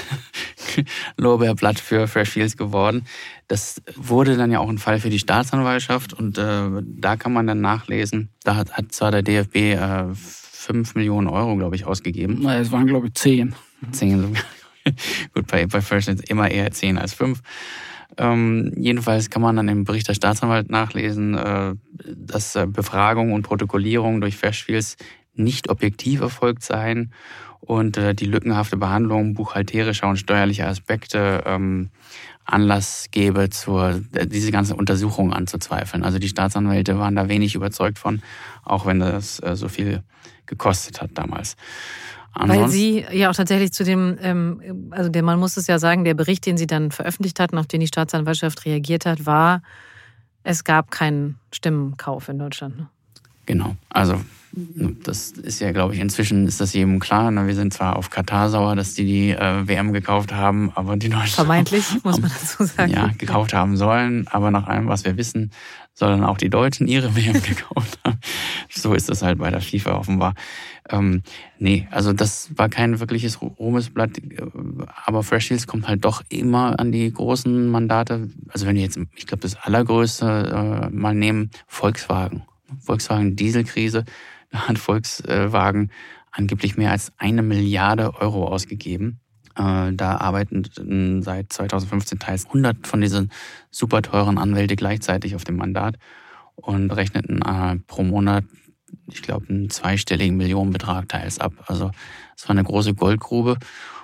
Lorbeerblatt 1.17 1.79
für 1.79 2.09
Freshfields 2.09 2.57
geworden. 2.57 3.05
Das 3.49 3.81
wurde 3.95 4.37
dann 4.37 4.51
ja 4.51 4.59
auch 4.59 4.69
ein 4.69 4.79
Fall 4.79 5.01
für 5.01 5.11
die 5.11 5.19
Staatsanwaltschaft 5.19 6.13
und 6.13 6.39
äh, 6.39 6.83
da 6.83 7.17
kann 7.17 7.33
man 7.33 7.47
dann 7.47 7.61
nachlesen. 7.61 8.31
Da 8.43 8.57
hat, 8.57 8.73
hat 8.73 8.93
zwar 8.93 9.11
der 9.11 9.23
DFB 9.23 9.57
äh, 9.57 10.05
5 10.15 10.97
Millionen 10.97 11.29
Euro, 11.29 11.57
glaube 11.57 11.77
ich, 11.77 11.85
ausgegeben. 11.85 12.39
Na, 12.43 12.59
es 12.59 12.73
waren, 12.73 12.87
glaube 12.87 13.07
ich, 13.07 13.15
10. 13.15 13.55
10 13.93 14.23
sogar. 14.23 14.43
Gut, 15.35 15.47
bei, 15.47 15.67
bei 15.67 15.81
Freshfields 15.81 16.23
immer 16.29 16.51
eher 16.51 16.71
10 16.71 16.99
als 16.99 17.15
5. 17.15 17.41
Ähm, 18.19 18.73
jedenfalls 18.77 19.31
kann 19.31 19.43
man 19.43 19.57
dann 19.57 19.69
im 19.69 19.85
Bericht 19.85 20.09
der 20.09 20.15
Staatsanwalt 20.15 20.71
nachlesen, 20.71 21.35
äh, 21.35 21.75
dass 22.17 22.57
äh, 22.57 22.67
Befragung 22.67 23.33
und 23.33 23.43
Protokollierung 23.43 24.21
durch 24.21 24.37
Freshfields 24.37 24.97
nicht 25.39 25.69
objektiv 25.69 26.21
erfolgt 26.21 26.63
seien 26.63 27.13
und 27.61 27.97
äh, 27.97 28.15
die 28.15 28.27
lückenhafte 28.27 28.77
Behandlung 28.77 29.35
buchhalterischer 29.35 30.09
und 30.09 30.17
steuerlicher 30.17 30.69
Aspekte 30.69 31.43
ähm, 31.47 31.91
Anlass 32.45 33.09
gebe, 33.11 33.51
zur, 33.51 34.03
äh, 34.13 34.27
diese 34.27 34.53
ganze 34.53 34.77
Untersuchung 34.77 35.33
anzuzweifeln. 35.33 36.05
Also 36.05 36.19
die 36.19 36.29
Staatsanwälte 36.29 36.99
waren 36.99 37.17
da 37.17 37.29
wenig 37.29 37.55
überzeugt 37.55 37.99
von, 37.99 38.23
auch 38.65 38.87
wenn 38.87 39.01
das 39.01 39.43
äh, 39.43 39.57
so 39.57 39.69
viel 39.69 40.03
gekostet 40.47 41.01
hat 41.01 41.11
damals. 41.15 41.57
Ansonsten, 42.33 42.63
Weil 42.63 42.71
Sie 42.71 43.07
ja 43.13 43.31
auch 43.31 43.35
tatsächlich 43.35 43.73
zu 43.73 43.83
dem, 43.83 44.19
ähm, 44.21 44.91
also 44.91 45.09
der, 45.09 45.23
man 45.23 45.39
muss 45.39 45.57
es 45.57 45.67
ja 45.67 45.79
sagen, 45.79 46.05
der 46.05 46.15
Bericht, 46.15 46.47
den 46.47 46.57
Sie 46.57 46.67
dann 46.67 46.91
veröffentlicht 46.91 47.41
hatten, 47.41 47.59
auf 47.59 47.67
den 47.67 47.81
die 47.81 47.87
Staatsanwaltschaft 47.87 48.65
reagiert 48.67 49.07
hat, 49.07 49.27
war, 49.27 49.63
es 50.45 50.63
gab 50.63 50.91
keinen 50.91 51.41
Stimmenkauf 51.51 52.29
in 52.29 52.39
Deutschland. 52.39 52.77
Ne? 52.77 52.89
Genau. 53.47 53.77
Also 53.89 54.21
das 55.05 55.33
ist 55.33 55.61
ja, 55.61 55.73
glaube 55.73 55.95
ich, 55.95 56.01
inzwischen 56.01 56.47
ist 56.47 56.63
das 56.63 56.73
jedem 56.73 56.99
klar. 56.99 57.31
Wir 57.47 57.55
sind 57.55 57.75
zwar 57.75 57.97
auf 57.97 58.09
Katar 58.09 58.49
sauer, 58.49 58.75
dass 58.75 58.95
die 58.95 59.05
die 59.05 59.31
äh, 59.31 59.69
WM 59.69 59.93
gekauft 59.93 60.33
haben, 60.33 60.73
aber 60.75 60.97
die 60.97 61.11
Deutschen. 61.11 61.35
Vermeintlich, 61.35 61.85
muss 62.05 62.21
man 62.21 62.31
dazu 62.31 62.65
sagen. 62.65 62.91
Ja, 62.91 63.11
gekauft 63.19 63.53
haben 63.53 63.77
sollen, 63.77 64.27
aber 64.29 64.51
nach 64.51 64.67
allem, 64.67 64.89
was 64.89 65.05
wir 65.05 65.19
wissen, 65.19 65.51
sollen 65.93 66.25
auch 66.25 66.39
die 66.39 66.49
Deutschen 66.49 66.89
ihre 66.89 67.15
WM 67.17 67.43
gekauft 67.43 67.99
haben. 68.03 68.19
So 68.71 68.95
ist 68.95 69.11
es 69.11 69.23
halt 69.23 69.39
bei 69.39 69.51
der 69.51 69.61
FIFA 69.61 69.97
offenbar. 69.97 70.35
Ähm, 70.89 71.23
nee, 71.59 71.87
also 71.91 72.15
das 72.15 72.51
war 72.57 72.71
kein 72.71 72.99
wirkliches 72.99 73.43
Ruhmesblatt, 73.43 74.13
aber 75.05 75.23
Fresh 75.23 75.49
Hills 75.49 75.67
kommt 75.67 75.87
halt 75.87 76.05
doch 76.07 76.23
immer 76.31 76.81
an 76.81 76.93
die 76.93 77.13
großen 77.13 77.69
Mandate. 77.69 78.31
Also 78.49 78.67
wenn 78.67 78.77
wir 78.77 78.83
jetzt, 78.83 78.99
ich 79.17 79.27
glaube, 79.27 79.43
das 79.43 79.57
allergrößte 79.57 80.89
äh, 80.89 80.95
mal 80.95 81.15
nehmen, 81.15 81.51
Volkswagen. 81.67 82.45
Volkswagen 82.81 83.37
Dieselkrise 83.37 84.05
hat 84.53 84.79
Volkswagen 84.79 85.91
angeblich 86.31 86.77
mehr 86.77 86.91
als 86.91 87.13
eine 87.17 87.43
Milliarde 87.43 88.15
Euro 88.15 88.47
ausgegeben. 88.47 89.21
Äh, 89.57 89.93
da 89.93 90.19
arbeiten 90.19 91.23
seit 91.23 91.53
2015 91.53 92.19
teils 92.19 92.47
100 92.47 92.87
von 92.87 93.01
diesen 93.01 93.31
super 93.71 94.03
teuren 94.03 94.39
Anwälte 94.39 94.77
gleichzeitig 94.77 95.35
auf 95.35 95.45
dem 95.45 95.57
Mandat 95.57 95.97
und 96.57 96.91
rechneten 96.91 97.43
äh, 97.43 97.77
pro 97.87 98.03
Monat, 98.03 98.45
ich 99.09 99.23
glaube, 99.23 99.49
einen 99.49 99.71
zweistelligen 99.71 100.37
Millionenbetrag 100.37 101.09
teils 101.09 101.39
ab. 101.39 101.53
Also 101.67 101.91
es 102.37 102.45
war 102.45 102.51
eine 102.51 102.65
große 102.65 102.95
Goldgrube. 102.95 103.57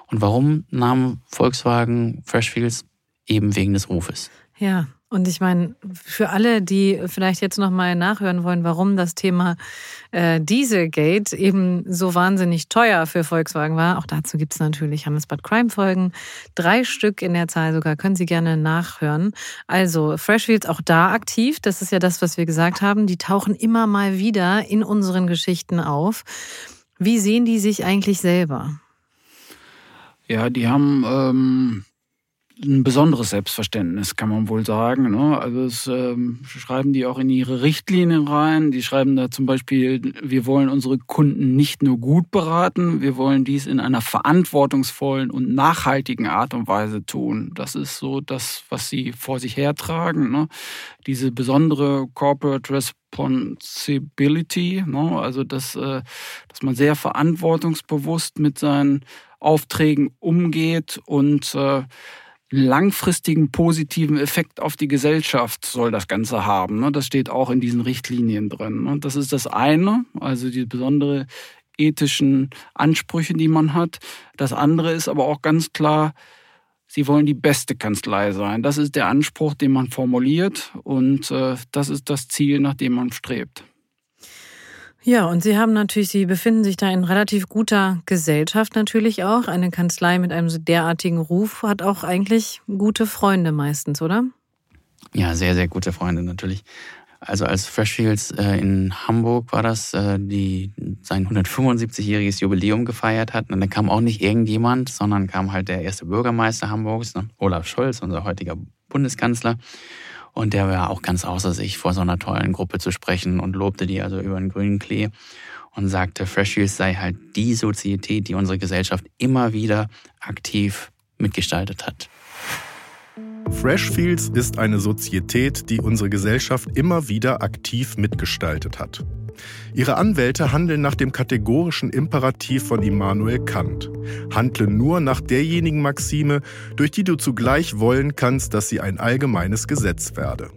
Und 0.07 0.21
warum 0.21 0.65
nahm 0.71 1.23
Volkswagen 1.27 2.23
Freshfields? 2.25 2.85
Eben 3.27 3.55
wegen 3.55 3.73
des 3.73 3.89
Rufes. 3.89 4.31
Ja, 4.59 4.89
und 5.13 5.29
ich 5.29 5.41
meine, 5.41 5.75
für 5.93 6.31
alle, 6.31 6.63
die 6.63 7.01
vielleicht 7.07 7.43
jetzt 7.43 7.59
nochmal 7.59 7.95
nachhören 7.95 8.45
wollen, 8.45 8.65
warum 8.65 8.97
das 8.97 9.15
Thema 9.15 9.57
äh, 10.11 10.41
Dieselgate 10.41 11.37
eben 11.37 11.85
so 11.87 12.15
wahnsinnig 12.15 12.69
teuer 12.69 13.07
für 13.07 13.23
Volkswagen 13.23 13.77
war, 13.77 13.99
auch 13.99 14.07
dazu 14.07 14.39
gibt 14.39 14.55
es 14.55 14.61
natürlich 14.61 15.05
Handelsbad 15.05 15.43
Crime-Folgen. 15.43 16.13
Drei 16.55 16.85
Stück 16.85 17.21
in 17.21 17.35
der 17.35 17.47
Zahl 17.47 17.75
sogar, 17.75 17.97
können 17.97 18.17
Sie 18.17 18.27
gerne 18.27 18.57
nachhören. 18.57 19.33
Also 19.67 20.17
Freshfields 20.17 20.67
auch 20.67 20.81
da 20.83 21.13
aktiv, 21.13 21.61
das 21.61 21.83
ist 21.83 21.93
ja 21.93 21.99
das, 21.99 22.23
was 22.23 22.39
wir 22.39 22.47
gesagt 22.47 22.81
haben. 22.81 23.07
Die 23.07 23.19
tauchen 23.19 23.55
immer 23.55 23.87
mal 23.87 24.19
wieder 24.19 24.67
in 24.67 24.83
unseren 24.83 25.27
Geschichten 25.27 25.79
auf. 25.79 26.25
Wie 26.99 27.19
sehen 27.19 27.45
die 27.45 27.59
sich 27.59 27.85
eigentlich 27.85 28.21
selber? 28.21 28.81
Ja, 30.27 30.49
die 30.49 30.69
haben 30.69 31.05
ähm, 31.07 31.85
ein 32.65 32.85
besonderes 32.85 33.31
Selbstverständnis, 33.31 34.17
kann 34.17 34.29
man 34.29 34.49
wohl 34.49 34.65
sagen. 34.65 35.11
Ne? 35.11 35.39
Also 35.39 35.65
das 35.65 35.87
ähm, 35.89 36.41
schreiben 36.45 36.93
die 36.93 37.07
auch 37.07 37.19
in 37.19 37.29
ihre 37.29 37.63
Richtlinien 37.63 38.29
rein. 38.29 38.71
Die 38.71 38.83
schreiben 38.83 39.17
da 39.17 39.31
zum 39.31 39.47
Beispiel, 39.47 40.15
wir 40.23 40.47
wollen 40.47 40.69
unsere 40.69 40.99
Kunden 40.99 41.57
nicht 41.57 41.83
nur 41.83 41.99
gut 41.99 42.31
beraten, 42.31 43.01
wir 43.01 43.17
wollen 43.17 43.45
dies 43.45 43.67
in 43.67 43.81
einer 43.81 44.01
verantwortungsvollen 44.01 45.31
und 45.31 45.55
nachhaltigen 45.55 46.29
Art 46.29 46.55
und 46.55 46.69
Weise 46.69 47.05
tun. 47.05 47.51
Das 47.55 47.75
ist 47.75 47.99
so 47.99 48.21
das, 48.21 48.63
was 48.69 48.89
sie 48.89 49.13
vor 49.13 49.41
sich 49.41 49.57
hertragen. 49.57 50.31
Ne? 50.31 50.49
Diese 51.07 51.33
besondere 51.33 52.07
Corporate 52.15 52.73
Responsibility, 52.73 54.85
ne? 54.87 55.21
also 55.21 55.43
dass, 55.43 55.75
äh, 55.75 56.03
dass 56.49 56.63
man 56.63 56.77
sehr 56.77 56.95
verantwortungsbewusst 56.95 58.39
mit 58.39 58.59
seinen 58.59 59.05
Aufträgen 59.41 60.15
umgeht 60.21 61.01
und 61.07 61.53
äh, 61.57 61.83
langfristigen 62.53 63.51
positiven 63.51 64.19
Effekt 64.19 64.61
auf 64.61 64.77
die 64.77 64.87
Gesellschaft 64.87 65.65
soll 65.65 65.91
das 65.91 66.07
Ganze 66.07 66.45
haben. 66.45 66.81
Ne? 66.81 66.93
Das 66.93 67.07
steht 67.07 67.31
auch 67.31 67.51
in 67.51 67.61
diesen 67.61 67.81
Richtlinien 67.81 68.51
drin. 68.51 68.85
Ne? 68.85 68.99
Das 69.01 69.17
ist 69.17 69.33
das 69.33 69.47
eine, 69.47 70.05
also 70.21 70.51
die 70.51 70.67
besondere 70.67 71.27
ethischen 71.79 72.51
Ansprüche, 72.75 73.33
die 73.33 73.49
man 73.49 73.73
hat. 73.73 73.99
Das 74.37 74.53
andere 74.53 74.93
ist 74.93 75.09
aber 75.09 75.25
auch 75.25 75.43
ganz 75.43 75.73
klar, 75.73 76.13
Sie 76.95 77.07
wollen 77.07 77.25
die 77.25 77.33
beste 77.33 77.75
Kanzlei 77.75 78.33
sein. 78.33 78.63
Das 78.63 78.77
ist 78.77 78.97
der 78.97 79.07
Anspruch, 79.07 79.55
den 79.55 79.73
man 79.73 79.89
formuliert 79.89 80.73
und 80.83 81.31
äh, 81.31 81.57
das 81.71 81.89
ist 81.89 82.11
das 82.11 82.29
Ziel, 82.29 82.61
nach 82.61 82.75
dem 82.75 82.93
man 82.93 83.11
strebt. 83.13 83.65
Ja, 85.05 85.27
und 85.27 85.43
Sie 85.43 85.59
haben 85.59 85.73
natürlich, 85.73 86.11
Sie 86.11 86.27
befinden 86.27 86.63
sich 86.63 86.77
da 86.77 86.89
in 86.91 87.03
relativ 87.03 87.49
guter 87.49 88.01
Gesellschaft 88.07 88.77
natürlich 88.77 89.25
auch. 89.25 89.49
Eine 89.49 89.71
Kanzlei 89.71 90.19
mit 90.21 90.33
einem 90.33 90.49
derartigen 90.65 91.19
Ruf 91.19 91.63
hat 91.65 91.83
auch 91.83 92.05
eigentlich 92.05 92.63
gute 92.67 93.07
Freunde 93.07 93.51
meistens, 93.51 94.01
oder? 94.01 94.25
Ja, 95.13 95.35
sehr, 95.35 95.55
sehr 95.55 95.67
gute 95.67 95.93
Freunde 95.93 96.23
natürlich. 96.23 96.63
Also 97.19 97.45
als 97.45 97.67
Freshfields 97.67 98.33
äh, 98.33 98.59
in 98.59 98.93
Hamburg 99.07 99.53
war 99.53 99.63
das, 99.63 99.95
äh, 99.95 100.19
die 100.21 100.73
sein 101.03 101.29
175-jähriges 101.29 102.41
Jubiläum 102.41 102.85
gefeiert 102.85 103.33
hat. 103.33 103.51
Und 103.51 103.61
da 103.61 103.67
kam 103.67 103.91
auch 103.91 104.01
nicht 104.01 104.21
irgendjemand, 104.21 104.89
sondern 104.89 105.29
kam 105.29 105.53
halt 105.53 105.69
der 105.69 105.83
erste 105.83 106.07
Bürgermeister 106.07 106.71
Hamburgs, 106.71 107.15
ne? 107.15 107.29
Olaf 107.39 107.67
Scholz, 107.67 108.01
unser 108.01 108.25
heutiger 108.25 108.57
Bundeskanzler. 108.89 109.57
Und 110.33 110.55
der 110.55 110.69
war 110.69 110.91
auch 110.91 111.03
ganz 111.03 111.25
außer 111.25 111.53
sich, 111.53 111.79
vor 111.79 111.93
so 111.93 112.01
einer 112.01 112.19
tollen 112.19 112.53
Gruppe 112.53 112.79
zu 112.79 112.91
sprechen 112.91 113.39
und 113.41 113.55
lobte 113.55 113.87
die 113.87 114.01
also 114.01 114.19
über 114.21 114.39
den 114.39 114.49
grünen 114.49 114.79
Klee 114.79 115.11
und 115.75 115.89
sagte, 115.89 116.27
Freshfields 116.27 116.77
sei 116.77 116.95
halt 116.95 117.17
die 117.37 117.55
Sozietät, 117.55 118.29
die 118.29 118.35
unsere 118.35 118.59
Gesellschaft 118.59 119.05
immer 119.19 119.53
wieder 119.53 119.89
aktiv 120.21 120.91
mitgestaltet 121.19 121.87
hat. 121.87 122.09
Freshfields 123.51 124.29
ist 124.29 124.59
eine 124.59 124.81
Sozietät, 124.81 125.69
die 125.71 125.81
unsere 125.81 126.09
Gesellschaft 126.09 126.69
immer 126.75 127.09
wieder 127.09 127.43
aktiv 127.43 127.97
mitgestaltet 127.97 128.79
hat. 128.79 129.05
Ihre 129.75 129.97
Anwälte 129.97 130.53
handeln 130.53 130.81
nach 130.81 130.95
dem 130.95 131.13
kategorischen 131.13 131.91
Imperativ 131.91 132.65
von 132.65 132.83
Immanuel 132.83 133.39
Kant. 133.45 133.91
Handle 134.35 134.67
nur 134.69 135.01
nach 135.01 135.21
derjenigen 135.21 135.81
Maxime, 135.81 136.41
durch 136.77 136.91
die 136.91 137.05
du 137.05 137.17
zugleich 137.17 137.79
wollen 137.79 138.17
kannst, 138.17 138.55
dass 138.55 138.69
sie 138.69 138.81
ein 138.81 138.99
allgemeines 138.99 139.67
Gesetz 139.67 140.17
werde. 140.17 140.51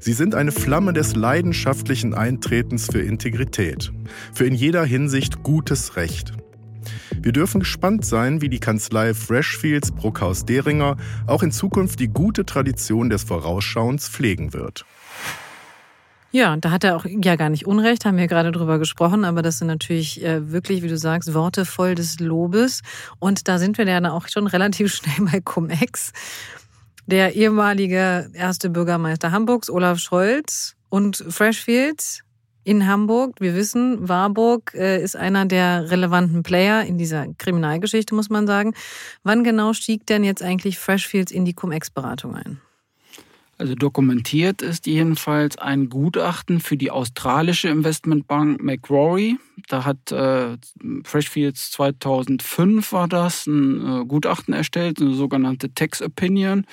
Sie 0.00 0.12
sind 0.12 0.34
eine 0.34 0.52
Flamme 0.52 0.92
des 0.92 1.16
leidenschaftlichen 1.16 2.14
Eintretens 2.14 2.86
für 2.90 3.00
Integrität, 3.00 3.92
für 4.32 4.46
in 4.46 4.54
jeder 4.54 4.84
Hinsicht 4.84 5.42
gutes 5.42 5.96
Recht. 5.96 6.32
Wir 7.20 7.32
dürfen 7.32 7.60
gespannt 7.60 8.04
sein, 8.04 8.40
wie 8.40 8.48
die 8.48 8.60
Kanzlei 8.60 9.12
Freshfields 9.12 9.90
Bruckhaus-Deringer 9.92 10.96
auch 11.26 11.42
in 11.42 11.50
Zukunft 11.50 11.98
die 12.00 12.08
gute 12.08 12.46
Tradition 12.46 13.10
des 13.10 13.24
Vorausschauens 13.24 14.08
pflegen 14.08 14.52
wird. 14.52 14.86
Ja, 16.30 16.56
da 16.56 16.70
hat 16.70 16.84
er 16.84 16.96
auch 16.96 17.06
ja 17.06 17.36
gar 17.36 17.48
nicht 17.48 17.66
Unrecht, 17.66 18.04
haben 18.04 18.18
wir 18.18 18.26
gerade 18.26 18.52
drüber 18.52 18.78
gesprochen, 18.78 19.24
aber 19.24 19.40
das 19.40 19.58
sind 19.58 19.68
natürlich 19.68 20.22
äh, 20.22 20.52
wirklich, 20.52 20.82
wie 20.82 20.88
du 20.88 20.98
sagst, 20.98 21.32
Worte 21.32 21.64
voll 21.64 21.94
des 21.94 22.20
Lobes. 22.20 22.82
Und 23.18 23.48
da 23.48 23.58
sind 23.58 23.78
wir 23.78 23.86
dann 23.86 24.04
auch 24.04 24.28
schon 24.28 24.46
relativ 24.46 24.92
schnell 24.94 25.26
bei 25.30 25.40
Cum-Ex. 25.40 26.12
Der 27.06 27.34
ehemalige 27.34 28.30
erste 28.34 28.68
Bürgermeister 28.68 29.32
Hamburgs, 29.32 29.70
Olaf 29.70 29.98
Scholz 29.98 30.76
und 30.90 31.16
Freshfields 31.16 32.22
in 32.62 32.86
Hamburg. 32.86 33.40
Wir 33.40 33.54
wissen, 33.54 34.06
Warburg 34.06 34.74
äh, 34.74 35.02
ist 35.02 35.16
einer 35.16 35.46
der 35.46 35.90
relevanten 35.90 36.42
Player 36.42 36.82
in 36.82 36.98
dieser 36.98 37.26
Kriminalgeschichte, 37.38 38.14
muss 38.14 38.28
man 38.28 38.46
sagen. 38.46 38.74
Wann 39.22 39.44
genau 39.44 39.72
stieg 39.72 40.06
denn 40.06 40.22
jetzt 40.22 40.42
eigentlich 40.42 40.78
Freshfields 40.78 41.32
in 41.32 41.46
die 41.46 41.54
Cum-Ex-Beratung 41.54 42.34
ein? 42.34 42.60
Also 43.58 43.74
dokumentiert 43.74 44.62
ist 44.62 44.86
jedenfalls 44.86 45.58
ein 45.58 45.88
Gutachten 45.88 46.60
für 46.60 46.76
die 46.76 46.92
australische 46.92 47.68
Investmentbank 47.68 48.62
Macquarie. 48.62 49.36
Da 49.66 49.84
hat 49.84 50.12
äh, 50.12 50.56
Freshfields 51.02 51.72
2005 51.72 52.92
war 52.92 53.08
das 53.08 53.48
ein 53.48 54.02
äh, 54.02 54.04
Gutachten 54.06 54.54
erstellt, 54.54 55.00
eine 55.00 55.14
sogenannte 55.14 55.74
Tax 55.74 56.00
Opinion. 56.00 56.66